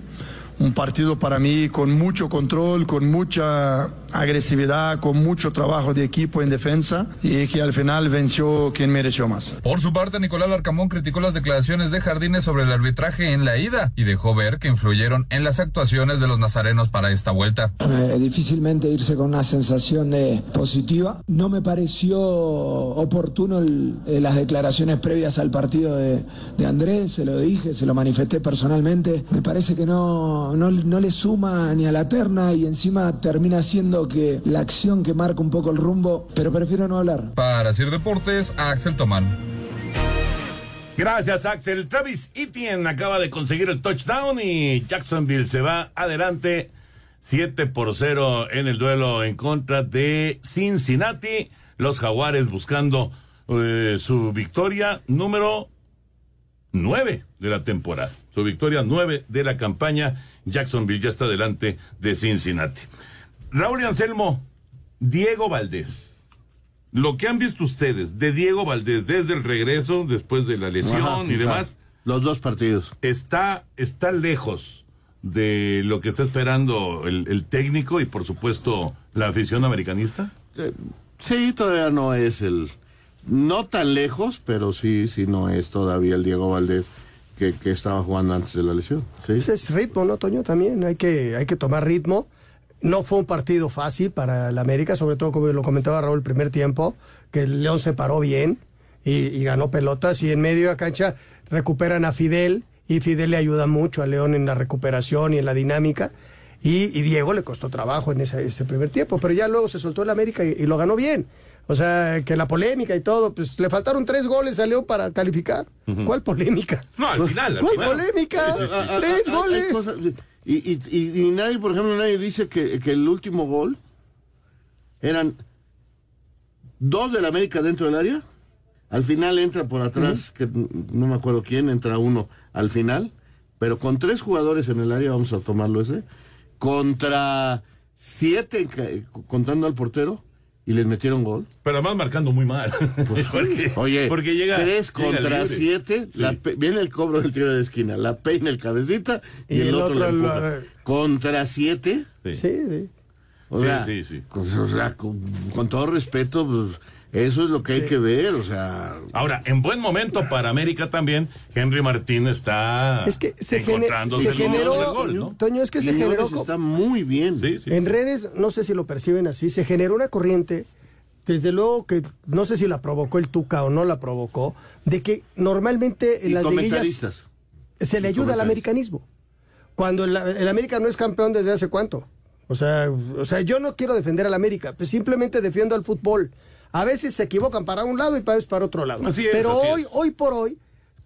[0.59, 6.41] Un partido para mí con mucho control, con mucha agresividad, con mucho trabajo de equipo
[6.43, 9.57] en defensa y que al final venció quien mereció más.
[9.63, 13.59] Por su parte, Nicolás Larcamón criticó las declaraciones de Jardine sobre el arbitraje en la
[13.59, 17.73] ida y dejó ver que influyeron en las actuaciones de los nazarenos para esta vuelta.
[17.81, 21.21] Eh, difícilmente irse con una sensación de positiva.
[21.27, 26.25] No me pareció oportuno el- eh, las declaraciones previas al partido de,
[26.57, 29.25] de Andrés, se lo dije, se lo manifesté personalmente.
[29.31, 33.63] Me parece que no, no, no le suma ni a la terna y encima termina
[33.63, 37.33] siendo que la acción que marca un poco el rumbo, pero prefiero no hablar.
[37.35, 39.25] Para Sir Deportes, Axel Tomán.
[40.97, 41.89] Gracias, Axel.
[41.89, 46.71] Travis Etienne acaba de conseguir el touchdown y Jacksonville se va adelante
[47.23, 51.51] 7 por 0 en el duelo en contra de Cincinnati.
[51.79, 53.11] Los Jaguares buscando
[53.49, 55.69] eh, su victoria número
[56.73, 58.13] 9 de la temporada.
[58.31, 60.23] Su victoria 9 de la campaña.
[60.47, 62.83] Jacksonville ya está delante de Cincinnati.
[63.51, 64.45] Raúl y Anselmo,
[65.01, 66.23] Diego Valdés.
[66.93, 71.03] Lo que han visto ustedes de Diego Valdés desde el regreso, después de la lesión
[71.03, 72.93] Ajá, y demás, Los dos partidos.
[73.03, 74.85] está, está lejos
[75.23, 80.31] de lo que está esperando el, el técnico y por supuesto la afición americanista.
[80.57, 80.73] Eh,
[81.19, 82.71] Sí, todavía no es el.
[83.27, 86.85] No tan lejos, pero sí, sí, no es todavía el Diego Valdés
[87.37, 89.05] que, que estaba jugando antes de la lesión.
[89.29, 90.43] Ese es ritmo, ¿no, Toño?
[90.43, 92.27] También hay que, hay que tomar ritmo.
[92.81, 96.23] No fue un partido fácil para el América, sobre todo como lo comentaba Raúl el
[96.23, 96.95] primer tiempo,
[97.31, 98.59] que el León se paró bien
[99.05, 101.15] y, ganó pelotas y en medio de la cancha
[101.51, 105.45] recuperan a Fidel y Fidel le ayuda mucho a León en la recuperación y en
[105.45, 106.11] la dinámica.
[106.63, 110.03] Y, y Diego le costó trabajo en ese, primer tiempo, pero ya luego se soltó
[110.03, 111.27] el América y lo ganó bien.
[111.67, 115.67] O sea, que la polémica y todo, pues le faltaron tres goles León para calificar.
[116.05, 116.85] ¿Cuál polémica?
[116.99, 117.57] No, al final.
[117.57, 117.89] al ¿Cuál final.
[117.91, 118.55] polémica?
[119.01, 119.73] Tres goles.
[119.73, 119.97] cosas-
[120.45, 123.79] y, y, y- y nadie, por ejemplo, nadie dice que, que el último gol
[125.01, 125.35] eran
[126.79, 128.23] dos del América dentro del área.
[128.91, 133.11] Al final entra por atrás, que no me acuerdo quién, entra uno al final.
[133.59, 136.03] Pero con tres jugadores en el área, vamos a tomarlo ese.
[136.59, 137.63] Contra
[137.97, 138.69] siete,
[139.27, 140.23] contando al portero.
[140.67, 141.47] Y les metieron gol.
[141.63, 142.73] Pero además marcando muy mal.
[143.33, 144.57] porque, Oye, porque llega.
[144.57, 145.47] tres llega contra libre.
[145.49, 146.21] siete, Sí.
[146.21, 149.75] la pe- viene el cobro del tiro de esquina, la peina el cabecita y, el,
[149.75, 150.61] otro, la empuja.
[150.83, 152.05] Contra siete.
[152.25, 152.89] Sí, sí.
[153.51, 154.23] O Sí, sea, sí, sí.
[154.29, 155.21] con, o sea, con-
[155.55, 156.81] con todo respeto, pues,
[157.15, 158.97] eso es lo que hay que ver, o sea.
[159.13, 164.33] Ahora, en buen momento para América también, Henry Martín está Es que se, encontrándose se
[164.33, 165.35] generó, del gol, ¿no?
[165.37, 167.39] Toño, es que se generó está muy bien.
[167.39, 167.73] Sí, sí.
[167.73, 170.67] en redes, no sé si lo perciben así, se generó una corriente,
[171.25, 175.01] desde luego que no sé si la provocó el Tuca o no la provocó, de
[175.01, 177.25] que normalmente en Y las liguillas comentaristas.
[177.81, 179.07] se le ayuda al americanismo.
[179.77, 182.09] Cuando el, el América no es campeón desde hace cuánto.
[182.49, 186.33] O sea, o sea, yo no quiero defender al América, pues simplemente defiendo al fútbol.
[186.75, 189.07] A veces se equivocan para un lado y para veces para otro lado.
[189.07, 189.89] Así es, Pero así hoy, es.
[189.93, 190.59] hoy por hoy,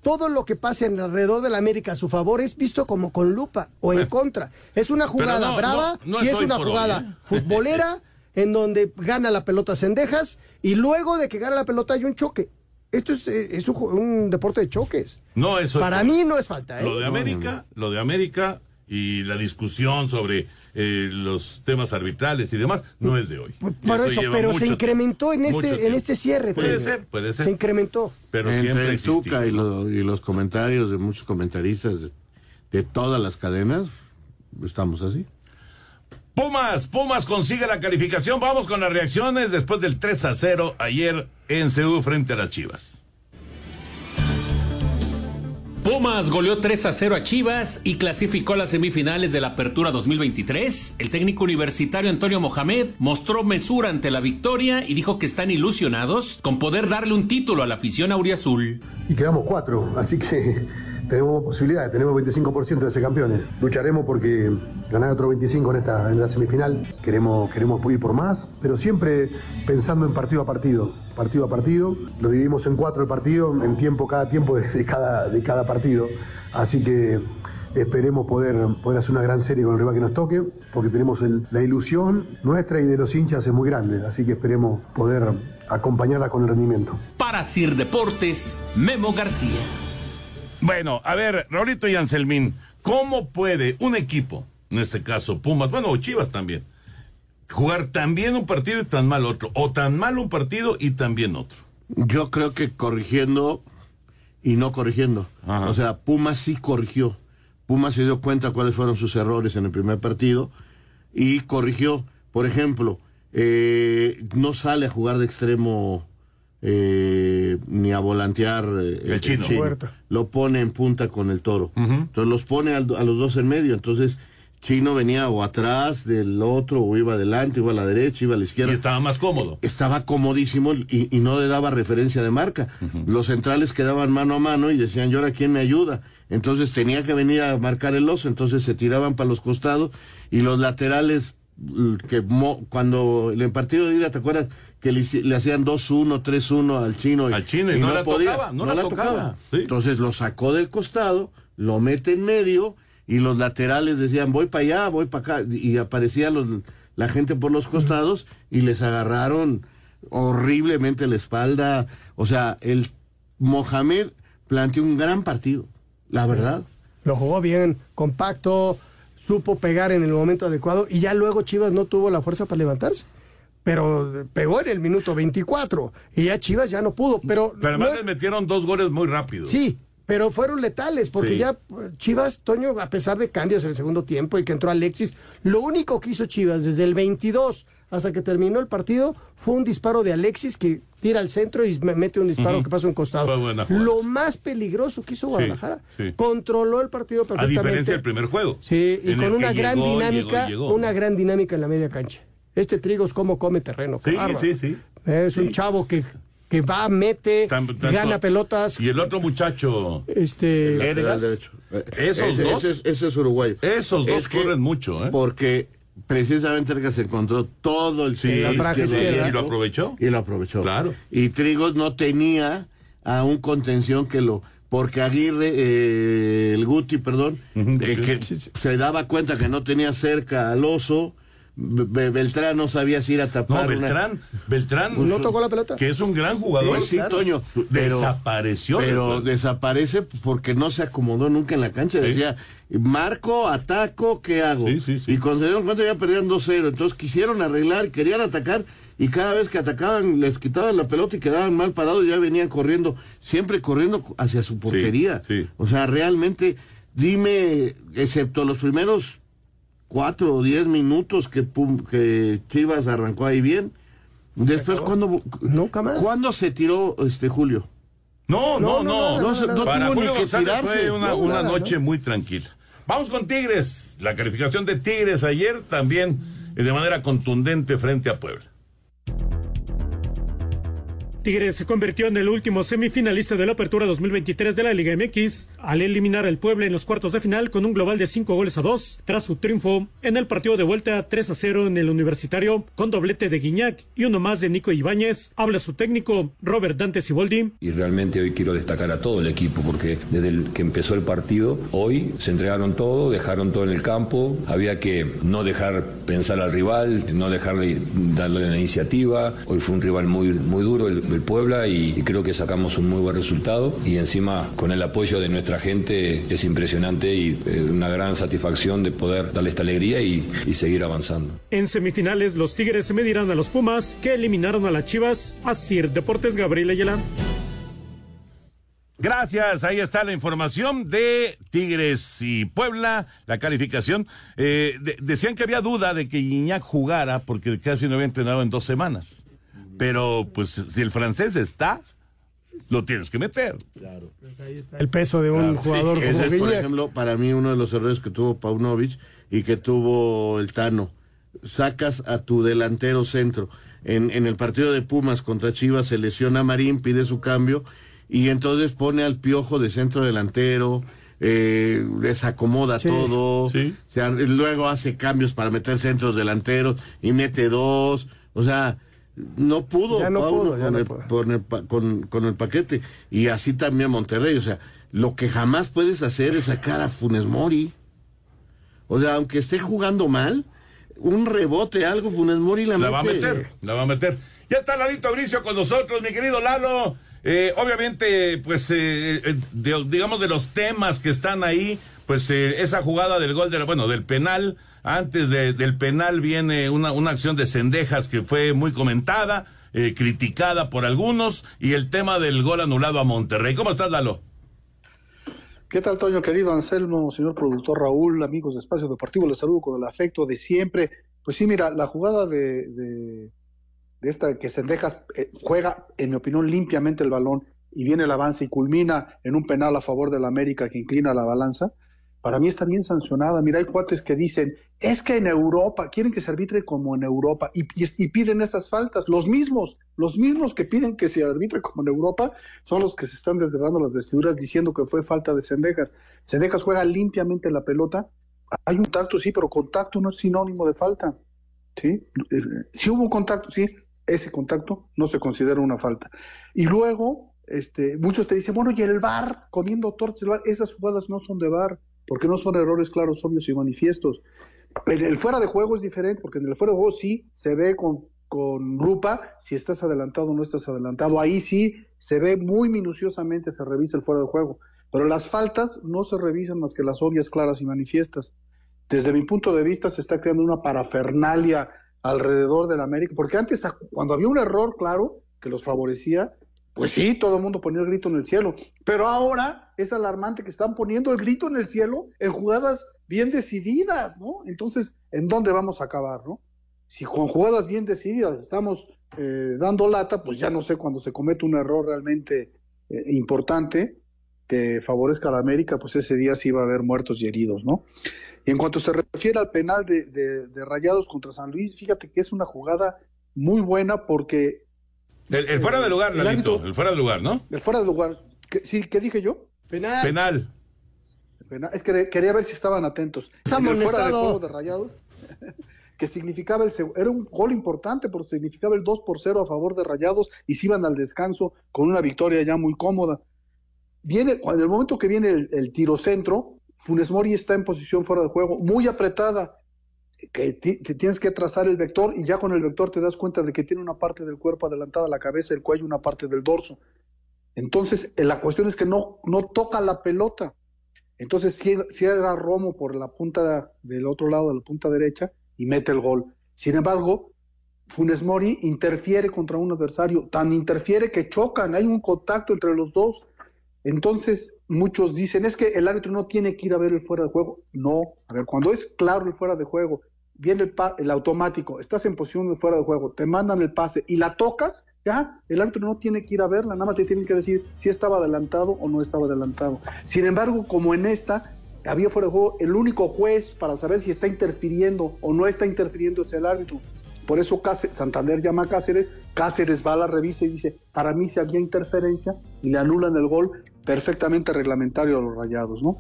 [0.03, 3.35] todo lo que pasa en alrededor del América a su favor es visto como con
[3.35, 4.51] lupa o en contra.
[4.75, 7.15] Es una jugada no, brava, no, no si es una hoy, jugada ¿eh?
[7.25, 8.01] futbolera
[8.35, 12.15] en donde gana la pelota Cendejas y luego de que gana la pelota hay un
[12.15, 12.49] choque.
[12.91, 15.21] Esto es, eh, es un, un deporte de choques.
[15.35, 16.81] No, eso Para mí no es falta.
[16.81, 16.85] ¿eh?
[16.85, 22.57] Lo de América, lo de América y la discusión sobre eh, los temas arbitrales y
[22.57, 23.53] demás no es de hoy.
[23.61, 23.73] Por
[24.07, 26.55] Eso pero mucho se incrementó en este, en este cierre.
[26.55, 27.45] Puede ser, puede ser.
[27.47, 28.13] Se incrementó.
[28.31, 29.03] Pero Entre siempre el.
[29.03, 32.11] Tuca y, lo- y los comentarios de muchos comentaristas de,
[32.73, 33.89] de todas las cadenas,
[34.65, 35.27] estamos así.
[36.35, 38.39] Pumas, Pumas consigue la calificación.
[38.39, 42.51] Vamos con las reacciones después del 3 a 0 ayer en Seúl frente a las
[42.51, 43.03] Chivas.
[45.89, 49.91] Pumas goleó 3 a 0 a Chivas y clasificó a las semifinales de la Apertura
[49.91, 50.97] 2023.
[50.99, 56.41] El técnico universitario Antonio Mohamed mostró mesura ante la victoria y dijo que están ilusionados
[56.43, 58.83] con poder darle un título a la afición auriazul.
[59.09, 60.69] Y quedamos cuatro, así que
[61.09, 63.43] tenemos posibilidades, tenemos 25% de ser campeones.
[63.61, 64.51] Lucharemos porque
[64.91, 66.95] ganar otro 25 en esta, en la semifinal.
[67.03, 69.31] Queremos, queremos ir por más, pero siempre
[69.67, 71.97] pensando en partido a partido, partido a partido.
[72.21, 76.07] Lo dividimos en cuatro el partido, en tiempo, cada tiempo de, cada, de cada partido.
[76.53, 77.21] Así que
[77.75, 80.43] esperemos poder, poder hacer una gran serie con el rival que nos toque,
[80.73, 84.81] porque tenemos la ilusión nuestra y de los hinchas es muy grande, así que esperemos
[84.95, 85.33] poder
[85.69, 86.97] acompañarla con el rendimiento.
[87.19, 89.88] Para Sir Deportes, Memo García.
[90.61, 95.89] Bueno, a ver, Raulito y Anselmín, ¿cómo puede un equipo, en este caso Pumas, bueno,
[95.89, 96.65] o Chivas también,
[97.49, 99.51] jugar tan bien un partido y tan mal otro?
[99.55, 101.59] O tan mal un partido y tan bien otro.
[101.89, 103.63] Yo creo que corrigiendo
[104.43, 105.27] y no corrigiendo.
[105.47, 107.17] O sea, Pumas sí corrigió.
[107.67, 110.51] Pumas se dio cuenta cuáles fueron sus errores en el primer partido
[111.13, 112.05] y corrigió.
[112.33, 112.99] Por ejemplo,
[113.33, 116.07] eh, no sale a jugar de extremo
[116.63, 119.47] eh, ni a volantear eh, El chino.
[119.61, 119.97] Huerta.
[120.09, 121.73] Lo pone en punta con el toro.
[121.77, 123.75] Entonces los pone al- a los dos en medio.
[123.75, 124.19] Entonces
[124.61, 128.39] Chino venía o atrás del otro, o iba adelante, iba a la derecha, iba a
[128.39, 128.73] la izquierda.
[128.73, 129.59] Y estaba más cómodo.
[129.63, 132.67] Estaba comodísimo y, y no le daba referencia de marca.
[133.07, 136.03] Los centrales quedaban mano a mano y decían, ¿y ahora quién me ayuda?
[136.29, 139.93] Entonces tenía que venir a marcar el oso, entonces se tiraban para los costados
[140.29, 141.37] y los laterales,
[142.09, 144.49] que mo- cuando en el partido de ida, ¿te acuerdas?
[144.81, 147.29] Que le, hacían 2-1, 3-1 al chino.
[147.29, 149.59] Y, Al chino y no la tocaba, no la tocaba, sí.
[149.63, 152.77] Entonces lo sacó del costado, lo mete en medio
[153.09, 155.47] y los laterales decían, voy para allá, voy para acá.
[155.51, 156.49] Y aparecía los,
[156.95, 159.67] la gente por los costados y les agarraron
[160.11, 161.87] horriblemente la espalda.
[162.17, 162.91] O sea, el
[163.39, 164.09] Mohamed
[164.47, 165.67] planteó un gran partido,
[166.11, 166.65] la verdad.
[167.05, 168.79] Lo jugó bien, compacto,
[169.17, 172.59] supo pegar en el momento adecuado y ya luego Chivas no tuvo la fuerza para
[172.59, 173.07] levantarse.
[173.69, 177.21] Pero pegó en el minuto 24 y ya Chivas ya no pudo.
[177.29, 179.47] Pero, Pero además no- les metieron dos goles muy rápido.
[179.47, 179.77] sí,
[180.07, 181.39] pero fueron letales porque Sí.
[181.39, 184.71] ya eh, Chivas, Toño, a pesar de cambios en el segundo tiempo y que entró
[184.71, 189.55] Alexis, lo único que hizo Chivas desde el 22 hasta que terminó el partido fue
[189.57, 192.87] un disparo de Alexis que tira al centro y me- mete un disparo que pasa
[192.87, 193.37] a un costado.
[193.69, 195.81] Lo más peligroso que hizo Guadalajara.
[195.99, 196.13] sí.
[196.17, 197.61] Controló el partido A perfectamente.
[197.63, 198.57] diferencia del primer juego.
[198.61, 200.75] Sí, y con una gran llegó, dinámica, llegó, llegó.
[200.75, 202.23] una gran dinámica en la media cancha.
[202.59, 204.77] Este Trigos cómo come terreno, Sí, sí, sí.
[205.07, 206.03] Es un chavo que,
[206.49, 208.81] que va, mete, tanto- gana pelotas.
[208.81, 210.03] Y el otro muchacho.
[210.09, 211.21] Este Ergas.
[211.23, 211.51] derecho.
[211.97, 212.65] Esos Ese- dos.
[212.65, 213.57] Ese, es- ese es uruguayo.
[213.63, 215.11] Esos dos Es que- corren mucho, ¿eh?
[215.13, 215.69] Porque
[216.07, 219.29] precisamente Ergas encontró todo el Sí, izquierda.
[219.29, 219.97] ¿Y lo aprovechó?
[220.01, 220.63] Y lo aprovechó.
[220.63, 220.95] Claro.
[221.11, 222.67] Y Trigos no tenía
[223.05, 224.43] a un contención que lo.
[224.69, 230.51] Porque Aguirre, eh, el Guti, perdón, eh, que se daba cuenta que no tenía cerca
[230.53, 231.15] al oso.
[231.61, 233.67] Be- Beltrán no sabía si ir a No, tapar.
[233.67, 235.09] una- Beltrán, Beltrán.
[235.09, 235.75] ¿No tocó la pelota?
[235.75, 236.69] Que es un gran jugador.
[236.77, 237.43] Pues sí, Toño.
[237.73, 238.79] Pero, Desapareció.
[238.79, 242.01] Pero desaparece porque no se acomodó nunca en la cancha.
[242.01, 242.37] Decía,
[242.71, 244.69] marco, ataco, ¿qué hago?
[244.69, 246.69] Y cuando se dieron cuenta ya perdían 2-0.
[246.69, 248.65] Entonces quisieron arreglar, querían atacar
[248.97, 252.49] y cada vez que atacaban les quitaban la pelota y quedaban mal parados ya venían
[252.49, 255.23] corriendo, siempre corriendo hacia su portería.
[255.57, 256.55] O sea, realmente,
[256.95, 259.19] dime, excepto los primeros
[259.89, 263.73] cuatro o diez minutos que, Pum- que Chivas arrancó ahí bien,
[264.35, 265.21] después cuando
[266.01, 267.67] ¿cuándo se tiró este Julio?
[268.27, 269.21] No, no, no.
[269.23, 270.79] No, Para tuvo ni que González tirarse.
[270.79, 272.55] Fue una, No, una nada, noche muy tranquila.
[272.87, 273.97] Vamos con Tigres.
[274.01, 276.19] La calificación de Tigres ayer también
[276.55, 278.45] eh, de manera contundente frente a Puebla.
[281.23, 285.49] Tigres se convirtió en el último semifinalista de la Apertura 2023 de la Liga MX
[285.59, 288.57] al eliminar al Puebla en los cuartos de final con un global de 5 goles
[288.57, 291.91] a 2 tras su triunfo en el partido de vuelta 3 a 0 en el
[291.91, 295.33] Universitario con doblete de Guiñac y uno más de Nico Ibáñez.
[295.37, 297.53] Habla su técnico Robert Dante Siboldi.
[297.61, 301.03] Y realmente hoy quiero destacar a todo el equipo porque desde el que empezó el
[301.03, 306.41] partido, hoy se entregaron todo, dejaron todo en el campo, había que no dejar pensar
[306.41, 307.77] al rival, no dejarle
[308.15, 309.35] darle la iniciativa.
[309.47, 312.79] Hoy fue un rival muy, muy duro el, el Puebla y, y creo que sacamos
[312.79, 317.39] un muy buen resultado y encima con el apoyo de nuestra gente es impresionante y
[317.47, 321.39] eh, una gran satisfacción de poder darle esta alegría y, y seguir avanzando.
[321.51, 325.37] En semifinales los Tigres se medirán a los Pumas que eliminaron a las Chivas.
[325.45, 326.99] Asir Deportes Gabriel Ayala.
[329.01, 334.09] Gracias, ahí está la información de Tigres y Puebla, la calificación.
[334.37, 338.43] Eh, de- decían que había duda de que Iñak jugara porque casi no había entrenado
[338.43, 339.25] en dos semanas.
[339.79, 341.81] Pero pues si el francés está,
[342.71, 343.57] lo tienes que meter.
[343.79, 344.13] Claro.
[344.79, 346.05] El peso de un Claro, jugador sí.
[346.05, 348.99] Ese es, por ejemplo, para mí uno de los errores que tuvo Paunovic
[349.31, 350.91] y que tuvo el Tano.
[351.43, 353.49] Sacas a tu delantero centro.
[353.85, 357.65] En, en el partido de Pumas contra Chivas se lesiona a Marín, pide su cambio
[358.09, 360.83] y entonces pone al piojo de centro delantero,
[361.21, 363.51] eh, desacomoda todo, o
[363.89, 368.79] sea, luego hace cambios para meter centros delanteros y mete dos, o sea,
[369.37, 371.05] no pudo, Ya no Pauno pudo, ya con, no el, pudo.
[371.09, 374.59] con el pa- con- con el paquete y así también Monterrey, o sea,
[374.93, 377.73] lo que jamás puedes hacer es sacar a Funes Mori.
[378.89, 380.45] O sea, aunque esté jugando mal,
[380.97, 383.15] un rebote, algo, Funes Mori la, La va a mete.
[383.17, 384.17] meter, la va a meter.
[384.51, 386.97] Ya está Lalito Bricio con nosotros, mi querido Lalo.
[387.25, 392.63] Eh, obviamente, pues, eh, eh, de- digamos de los temas que están ahí, pues eh,
[392.63, 397.11] esa jugada del gol, del, bueno, del penal, antes de- del penal viene una, una
[397.11, 402.43] acción de Cendejas que fue muy comentada, eh, criticada por algunos, y el tema del
[402.43, 403.55] gol anulado a Monterrey.
[403.55, 404.21] ¿Cómo estás, Lalo?
[405.69, 409.27] ¿Qué tal, Toño, querido Anselmo, señor productor Raúl, amigos de Espacio Deportivo?
[409.27, 410.91] Les saludo con el afecto de siempre.
[411.23, 413.31] Pues sí, mira, la jugada de, de,
[414.01, 418.11] de esta que Sendejas eh, juega, en mi opinión, limpiamente el balón y viene el
[418.11, 421.73] avance y culmina en un penal a favor del América que inclina la balanza,
[422.21, 423.41] para mí está bien sancionada.
[423.43, 427.03] Mira, hay cuates que dicen, es que en Europa, quieren que se arbitre como en
[427.03, 427.65] Europa y,
[428.09, 429.09] piden esas faltas.
[429.09, 432.33] Los mismos, los mismos que piden que se arbitre como en Europa
[432.65, 435.91] son los que se están desgarrando las vestiduras diciendo que fue falta de Sendejas.
[436.23, 438.09] Sendejas juega limpiamente la pelota.
[438.65, 441.17] Hay un contacto, sí, pero contacto no es sinónimo de falta.
[441.81, 442.05] ¿sí?
[442.75, 443.67] Si hubo un contacto, sí,
[444.07, 446.11] ese contacto no se considera una falta.
[446.55, 450.75] Y luego, este, muchos te dicen, bueno, y el VAR, comiendo tortas del VAR, esas
[450.75, 454.23] jugadas no son de VAR, porque no son errores claros, obvios y manifiestos.
[454.87, 457.55] En el fuera de juego es diferente, porque en el fuera de juego sí se
[457.55, 461.21] ve con, con lupa si estás adelantado o no estás adelantado.
[461.21, 464.59] Ahí sí se ve muy minuciosamente, se revisa el fuera de juego.
[464.91, 468.33] Pero las faltas no se revisan más que las obvias, claras y manifiestas.
[468.89, 471.69] Desde mi punto de vista se está creando una parafernalia
[472.03, 476.33] alrededor del América, porque antes cuando había un error claro que los favorecía,
[476.79, 480.45] pues sí, todo el mundo ponía el grito en el cielo, pero ahora es alarmante
[480.45, 484.43] que están poniendo el grito en el cielo en jugadas bien decididas, ¿no?
[484.47, 486.41] Entonces, ¿en dónde vamos a acabar, no?
[486.87, 488.89] Si con jugadas bien decididas estamos
[489.19, 492.53] eh, dando lata, pues ya no sé cuando se comete un error realmente
[492.91, 493.99] eh, importante
[494.47, 497.65] que favorezca a la América, pues ese día sí va a haber muertos y heridos,
[497.65, 497.85] ¿no?
[498.47, 502.11] Y en cuanto se refiere al penal de, de- de Rayados contra San Luis, fíjate
[502.11, 502.99] que es una jugada
[503.35, 504.68] muy buena porque
[505.31, 507.43] El, el fuera de lugar, El Lalito, el fuera de lugar, ¿no?
[507.51, 509.47] el fuera de lugar, ¿qué- sí, ¿qué dije yo?
[509.69, 510.03] Penal.
[510.03, 510.49] Penal.
[511.49, 511.71] Penal.
[511.73, 513.31] Es que quería ver si estaban atentos.
[513.45, 514.91] Está En el fuera de juego de Rayados,
[515.99, 519.75] que significaba el era un gol importante porque significaba el 2 por 0 a favor
[519.75, 523.21] de Rayados y se iban al descanso con una victoria ya muy cómoda.
[524.03, 528.05] Viene, en el momento que viene el, el tiro centro, Funes Mori está en posición
[528.05, 529.59] fuera de juego, muy apretada,
[530.33, 533.43] que te tienes que trazar el vector y ya con el vector te das cuenta
[533.43, 536.43] de que tiene una parte del cuerpo adelantada, la cabeza, el cuello, una parte del
[536.43, 536.79] dorso.
[537.55, 540.55] Entonces, eh, la cuestión es que no, no toca la pelota.
[541.19, 541.59] Entonces,
[542.01, 546.01] era Romo por la punta del otro lado, de la punta derecha, y mete el
[546.01, 546.27] gol.
[546.55, 547.33] Sin embargo,
[547.89, 552.93] Funes Mori interfiere contra un adversario, tan interfiere que chocan, hay un contacto entre los
[552.93, 553.28] dos.
[553.89, 557.25] Entonces, muchos dicen, es que el árbitro no tiene que ir a ver el fuera
[557.25, 557.57] de juego.
[557.73, 560.03] No, a ver, cuando es claro el fuera de juego,
[560.35, 564.05] viene el, el automático, estás en posición de fuera de juego, te mandan el pase
[564.07, 567.07] y la tocas, ya, el árbitro no tiene que ir a verla, nada más te
[567.07, 569.81] tienen que decir si estaba adelantado o no estaba adelantado.
[570.05, 571.55] Sin embargo, como en esta,
[571.87, 575.65] había fuera de juego, el único juez para saber si está interfiriendo o no está
[575.65, 576.79] interfiriendo es el árbitro.
[577.27, 581.13] Por eso Cáceres- Santander llama a Cáceres, Cáceres va a la revisa y dice, para
[581.13, 583.51] mí si había interferencia y le anulan el gol
[583.89, 585.97] perfectamente reglamentario a los rayados, ¿no?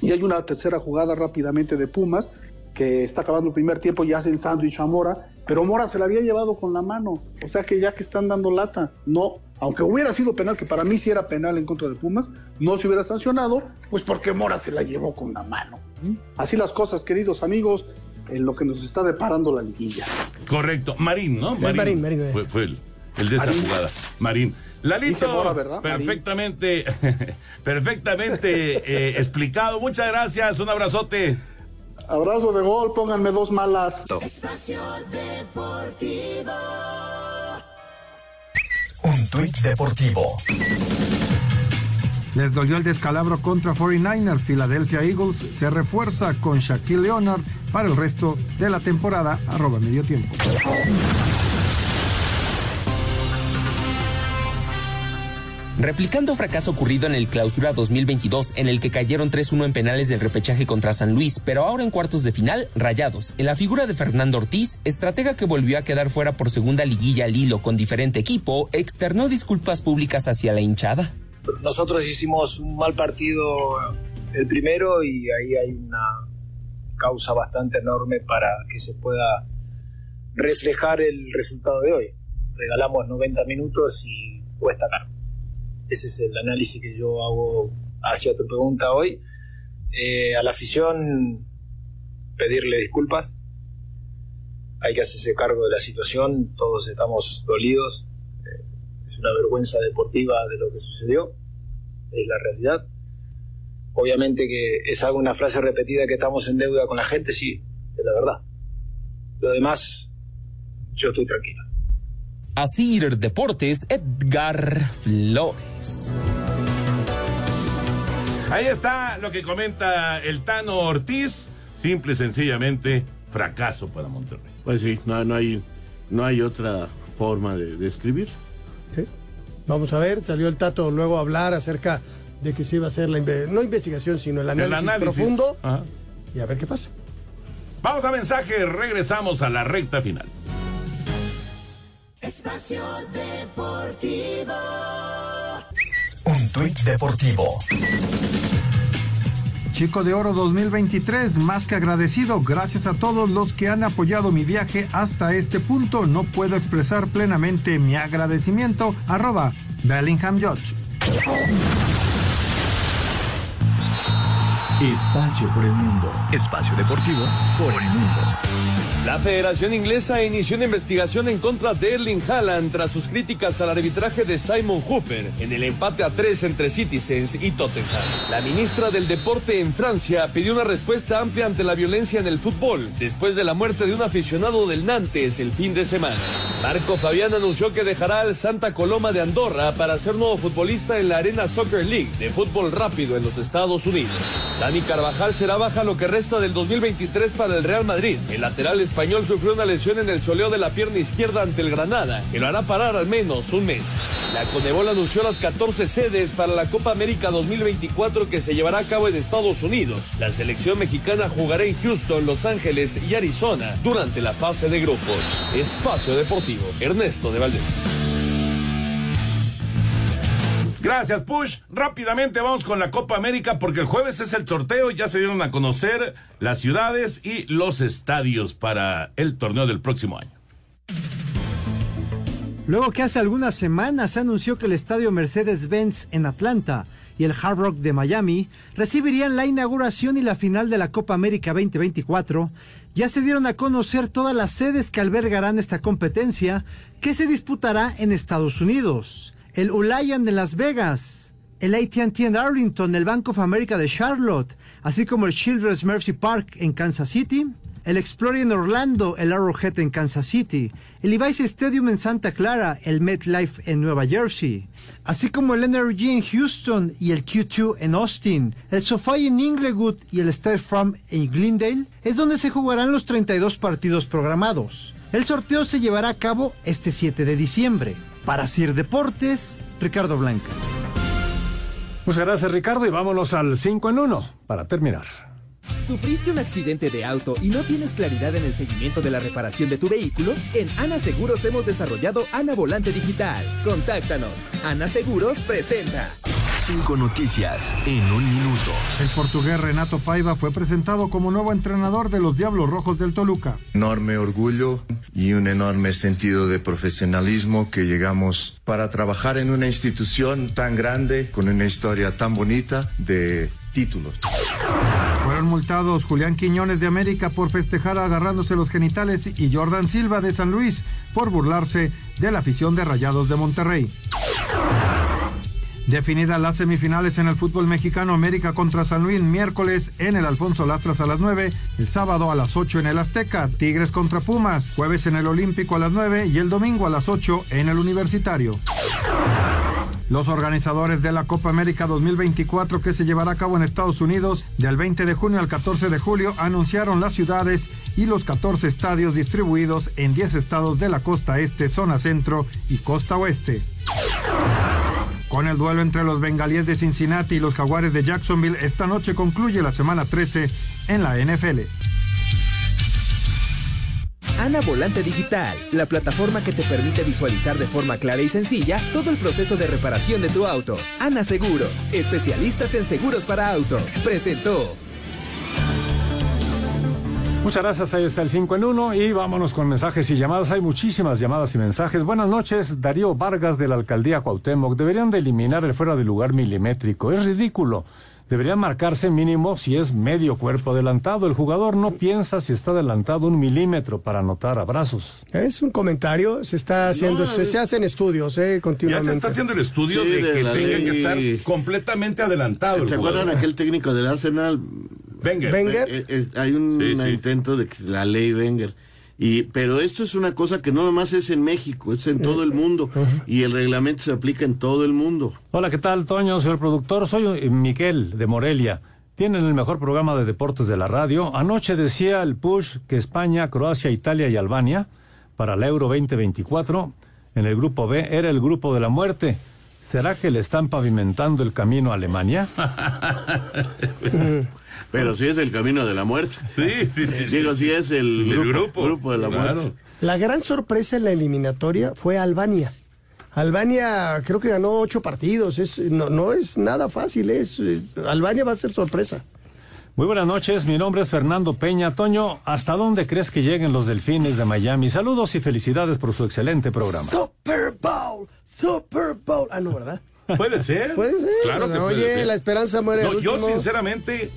[0.00, 2.30] Y hay una tercera jugada rápidamente de Pumas,
[2.74, 6.06] que está acabando el primer tiempo y hacen sándwich a Mora, pero Mora se la
[6.06, 9.82] había llevado con la mano, o sea que ya que están dando lata, no, aunque
[9.82, 12.24] hubiera sido penal, que para mí sí era penal en contra de Pumas,
[12.58, 15.78] no se hubiera sancionado, pues porque Mora se la llevó con la mano.
[16.38, 17.84] Así las cosas, queridos amigos,
[18.30, 20.06] en lo que nos está deparando la liguilla.
[20.48, 20.94] Correcto.
[20.96, 21.54] Marín, ¿no?
[21.56, 22.30] Marín, Marín, eh.
[22.32, 22.78] Fue, fue el,
[23.18, 23.62] el de esa Marín.
[23.66, 23.90] jugada.
[24.20, 24.54] Marín.
[24.82, 26.84] Lalito, perfectamente,
[27.64, 29.80] perfectamente eh, explicado.
[29.80, 30.58] Muchas gracias.
[30.58, 31.38] Un abrazote.
[32.08, 34.04] Abrazo de gol, pónganme dos malas.
[34.20, 36.52] Espacio Deportivo.
[39.02, 40.36] Un tuit deportivo.
[42.34, 44.40] Les dolió el descalabro contra 49ers.
[44.40, 47.40] Philadelphia Eagles se refuerza con Shaquille Leonard
[47.72, 49.38] para el resto de la temporada.
[49.48, 50.34] Arroba medio tiempo.
[55.80, 60.20] Replicando fracaso ocurrido en el Clausura 2022, en el que cayeron 3-1 en penales del
[60.20, 63.34] repechaje contra San Luis, pero ahora en cuartos de final, rayados.
[63.38, 67.24] En la figura de Fernando Ortiz, estratega que volvió a quedar fuera por segunda liguilla
[67.24, 71.14] al hilo con diferente equipo, externó disculpas públicas hacia la hinchada.
[71.62, 73.42] Nosotros hicimos un mal partido
[74.34, 76.28] el primero y ahí hay una
[76.96, 79.46] causa bastante enorme para que se pueda
[80.34, 82.06] reflejar el resultado de hoy.
[82.54, 85.19] Regalamos 90 minutos y cuesta caro.
[85.90, 87.72] Ese es el análisis que yo hago
[88.02, 89.20] hacia tu pregunta hoy.
[89.92, 91.44] Eh, a la afición
[92.36, 93.36] pedirle disculpas.
[94.80, 96.54] Hay que hacerse cargo de la situación.
[96.54, 98.06] Todos estamos dolidos.
[98.46, 98.64] Eh,
[99.04, 101.34] es una vergüenza deportiva de lo que sucedió.
[102.12, 102.86] Es la realidad.
[103.92, 107.64] Obviamente que es algo, una frase repetida que estamos en deuda con la gente, sí,
[107.98, 108.42] es la verdad.
[109.40, 110.14] Lo demás,
[110.92, 111.69] yo estoy tranquilo.
[112.54, 116.12] Asir Deportes, Edgar Flores.
[118.50, 121.48] Ahí está lo que comenta el Tano Ortiz.
[121.80, 124.44] Simple y sencillamente, fracaso para Monterrey.
[124.64, 125.62] Pues sí, no, no hay,
[126.10, 128.28] no hay otra forma de, de escribir.
[129.66, 132.00] Vamos a ver, salió el Tato luego a hablar acerca
[132.42, 135.14] de que se iba a hacer la inve- no investigación, sino el análisis, El análisis.
[135.16, 135.82] profundo Ajá.
[136.34, 136.88] y a ver qué pasa.
[137.82, 140.26] Vamos a mensaje, regresamos a la recta final.
[142.30, 142.80] Espacio
[143.12, 144.54] Deportivo.
[146.26, 147.58] Un tuit deportivo.
[149.72, 154.44] Chico de Oro 2023, más que agradecido, gracias a todos los que han apoyado mi
[154.44, 156.06] viaje hasta este punto.
[156.06, 158.94] No puedo expresar plenamente mi agradecimiento.
[159.08, 159.52] Arroba
[159.82, 160.76] Bellingham George.
[164.80, 166.12] Espacio por el mundo.
[166.30, 167.24] Espacio deportivo
[167.58, 168.49] por el mundo.
[169.06, 173.70] La Federación Inglesa inició una investigación en contra de Erling Haaland tras sus críticas al
[173.70, 178.02] arbitraje de Simon Hooper en el empate a tres entre Citizens y Tottenham.
[178.28, 182.38] La ministra del Deporte en Francia pidió una respuesta amplia ante la violencia en el
[182.38, 186.20] fútbol después de la muerte de un aficionado del Nantes el fin de semana.
[186.62, 191.08] Marco Fabián anunció que dejará al Santa Coloma de Andorra para ser nuevo futbolista en
[191.08, 194.12] la Arena Soccer League de fútbol rápido en los Estados Unidos.
[194.60, 198.18] Dani Carvajal será baja lo que resta del 2023 para el Real Madrid.
[198.28, 201.70] El lateral español sufrió una lesión en el soleo de la pierna izquierda ante el
[201.70, 203.82] Granada, que lo hará parar al menos un mes.
[204.34, 208.82] La Conebol anunció las 14 sedes para la Copa América 2024 que se llevará a
[208.82, 210.10] cabo en Estados Unidos.
[210.18, 215.46] La selección mexicana jugará en Houston, Los Ángeles y Arizona durante la fase de grupos.
[215.54, 218.19] Espacio Deportivo, Ernesto de Valdés.
[220.82, 221.58] Gracias, Push.
[221.68, 224.90] Rápidamente vamos con la Copa América porque el jueves es el sorteo.
[224.90, 230.18] Ya se dieron a conocer las ciudades y los estadios para el torneo del próximo
[230.18, 230.30] año.
[232.66, 236.86] Luego que hace algunas semanas se anunció que el estadio Mercedes-Benz en Atlanta
[237.18, 241.12] y el Hard Rock de Miami recibirían la inauguración y la final de la Copa
[241.12, 242.48] América 2024,
[242.94, 246.64] ya se dieron a conocer todas las sedes que albergarán esta competencia
[247.00, 249.34] que se disputará en Estados Unidos.
[249.54, 254.56] El Ulayan de Las Vegas, el AT&T en Arlington, el Bank of America de Charlotte,
[254.82, 257.48] así como el Children's Mercy Park en Kansas City,
[257.84, 260.70] el Explorer en Orlando, el Arrowhead en Kansas City,
[261.02, 264.68] el Levi's Stadium en Santa Clara, el MetLife en Nueva Jersey,
[265.02, 269.98] así como el NRG en Houston y el Q2 en Austin, el SoFi en Inglewood
[270.12, 274.94] y el State Farm en Glendale, es donde se jugarán los 32 partidos programados.
[275.12, 277.96] El sorteo se llevará a cabo este 7 de diciembre.
[278.24, 280.80] Para Sir Deportes, Ricardo Blancas.
[282.06, 285.06] Muchas gracias Ricardo y vámonos al 5 en 1 para terminar.
[285.80, 289.70] ¿Sufriste un accidente de auto y no tienes claridad en el seguimiento de la reparación
[289.70, 290.34] de tu vehículo?
[290.54, 293.44] En Ana Seguros hemos desarrollado Ana Volante Digital.
[293.64, 294.32] Contáctanos.
[294.64, 296.10] Ana Seguros presenta.
[296.70, 298.70] Cinco noticias en un minuto.
[299.00, 303.56] El portugués Renato Paiva fue presentado como nuevo entrenador de los Diablos Rojos del Toluca.
[303.74, 304.78] Enorme orgullo
[305.12, 311.28] y un enorme sentido de profesionalismo que llegamos para trabajar en una institución tan grande,
[311.32, 314.14] con una historia tan bonita de títulos.
[315.24, 320.32] Fueron multados Julián Quiñones de América por festejar agarrándose los genitales y Jordan Silva de
[320.32, 321.90] San Luis por burlarse
[322.20, 323.90] de la afición de Rayados de Monterrey.
[325.86, 330.66] Definidas las semifinales en el fútbol mexicano, América contra San Luis miércoles en el Alfonso
[330.66, 334.72] Lastras a las 9, el sábado a las 8 en el Azteca, Tigres contra Pumas,
[334.76, 337.78] jueves en el Olímpico a las 9 y el domingo a las 8 en el
[337.78, 338.52] Universitario.
[340.10, 344.44] Los organizadores de la Copa América 2024 que se llevará a cabo en Estados Unidos
[344.58, 349.14] del 20 de junio al 14 de julio anunciaron las ciudades y los 14 estadios
[349.14, 353.62] distribuidos en 10 estados de la costa este, zona centro y costa oeste.
[355.30, 359.14] Con el duelo entre los bengalíes de Cincinnati y los jaguares de Jacksonville, esta noche
[359.14, 360.50] concluye la semana 13
[360.88, 361.60] en la NFL.
[364.40, 369.10] Ana Volante Digital, la plataforma que te permite visualizar de forma clara y sencilla todo
[369.10, 370.76] el proceso de reparación de tu auto.
[370.98, 373.82] Ana Seguros, especialistas en seguros para autos.
[374.02, 374.74] Presentó.
[377.42, 380.50] Muchas gracias, ahí está el 5 en 1 y vámonos con mensajes y llamadas.
[380.50, 382.02] Hay muchísimas llamadas y mensajes.
[382.04, 384.76] Buenas noches, Darío Vargas de la alcaldía Cuauhtémoc.
[384.76, 387.12] Deberían de eliminar el fuera de lugar milimétrico.
[387.12, 387.84] Es ridículo.
[388.28, 391.26] Debería marcarse mínimo si es medio cuerpo adelantado.
[391.26, 395.22] El jugador no piensa si está adelantado un milímetro para anotar abrazos.
[395.32, 399.10] Es un comentario, se está haciendo, No, se, se hacen estudios eh, Ya continuamente.
[399.10, 400.52] se está haciendo el estudio Sí, de de que tenga
[400.92, 402.82] que estar completamente adelantado.
[402.84, 404.60] el ¿Se acuerdan aquel técnico del Arsenal?
[405.24, 405.52] Wenger.
[405.52, 405.88] Wenger.
[405.90, 407.08] Eh, eh, hay un Sí, sí.
[407.08, 408.74] intento de que la ley Wenger.
[409.18, 412.42] Y, pero esto es una cosa que no nomás es en México, es en todo
[412.42, 412.88] el mundo.
[413.26, 415.34] Y el reglamento se aplica en todo el mundo.
[415.50, 416.40] Hola, ¿qué tal, Toño?
[416.40, 417.06] Soy el productor.
[417.06, 418.80] Soy eh, Miquel de Morelia.
[419.16, 421.36] Tienen el mejor programa de deportes de la radio.
[421.36, 424.88] Anoche decía el push que España, Croacia, Italia y Albania
[425.36, 426.92] para la Euro 2024
[427.34, 429.36] en el grupo B era el grupo de la muerte.
[429.86, 432.48] ¿Será que le están pavimentando el camino a Alemania?
[434.92, 436.36] Pero si es el camino de la muerte.
[436.54, 437.24] Sí, sí, sí.
[437.36, 439.12] Digo, sí, si es el, El grupo, grupo.
[439.12, 439.60] de la Claro.
[439.62, 439.78] muerte.
[440.00, 442.72] La gran sorpresa en la eliminatoria fue Albania.
[443.32, 445.58] Albania creo que ganó ocho partidos.
[445.58, 447.30] Es, no, no es nada fácil.
[447.30, 449.24] Es, eh, Albania va a ser sorpresa.
[449.96, 451.94] Muy buenas noches, mi nombre es Fernando Peña.
[451.94, 454.88] Toño, ¿hasta dónde crees que lleguen los delfines de Miami?
[454.88, 457.04] Saludos y felicidades por su excelente programa.
[457.10, 459.46] Super Bowl, Super Bowl.
[459.50, 460.00] Ah, no, ¿verdad?
[460.36, 460.94] Puede ser.
[460.94, 461.28] Puede ser.
[461.42, 462.26] Claro que Oye, puede ser.
[462.26, 463.02] la esperanza muere.
[463.02, 464.30] No, yo sinceramente,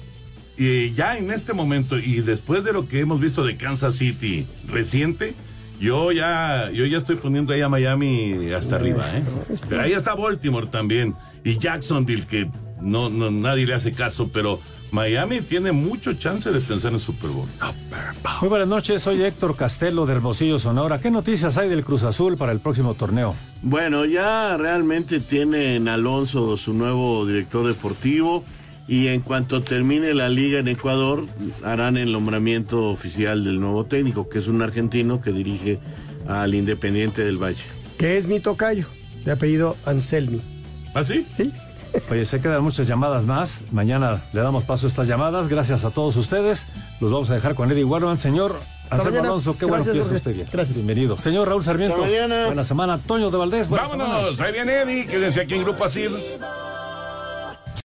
[0.58, 4.46] eh, ya en este momento y después de lo que hemos visto de Kansas City
[4.68, 5.34] reciente,
[5.80, 9.24] yo ya, yo ya estoy poniendo ahí a Miami hasta arriba, ¿eh?
[9.68, 12.50] Pero ahí está Baltimore también y Jacksonville que
[12.82, 14.60] no, no nadie le hace caso, pero
[14.92, 17.48] Miami tiene mucho chance de pensar en Super Bowl.
[18.42, 21.00] Muy buenas noches, soy Héctor Castelo de Hermosillo, Sonora.
[21.00, 23.34] ¿Qué noticias hay del Cruz Azul para el próximo torneo?
[23.64, 28.44] Bueno, ya realmente tienen Alonso su nuevo director deportivo
[28.88, 31.26] y en cuanto termine la liga en Ecuador
[31.64, 35.80] harán el nombramiento oficial del nuevo técnico, que es un argentino que dirige
[36.28, 37.64] al Independiente del Valle.
[37.98, 38.88] Que es mi tocayo,
[39.24, 40.42] de apellido Anselmi.
[40.94, 41.26] ¿Ah, sí?
[41.32, 41.52] Sí.
[42.10, 43.66] Oye, se quedan muchas llamadas más.
[43.72, 45.48] Mañana le damos paso a estas llamadas.
[45.48, 46.66] Gracias a todos ustedes.
[47.00, 48.18] Los vamos a dejar con Eddie Warman.
[48.18, 48.60] Señor
[48.90, 49.28] Anselmo mañana.
[49.30, 50.18] Alonso, qué bueno Gracias, que Jorge.
[50.18, 50.48] esté bien.
[50.52, 50.78] Gracias.
[50.78, 51.18] Bienvenido.
[51.20, 51.98] Señor Raúl Sarmiento.
[52.04, 52.46] Hasta mañana.
[52.48, 52.98] Buena semana.
[52.98, 53.70] Toño de Valdés.
[53.70, 56.10] Vámonos, ahí viene Eddie, quédense aquí en Grupo Asir.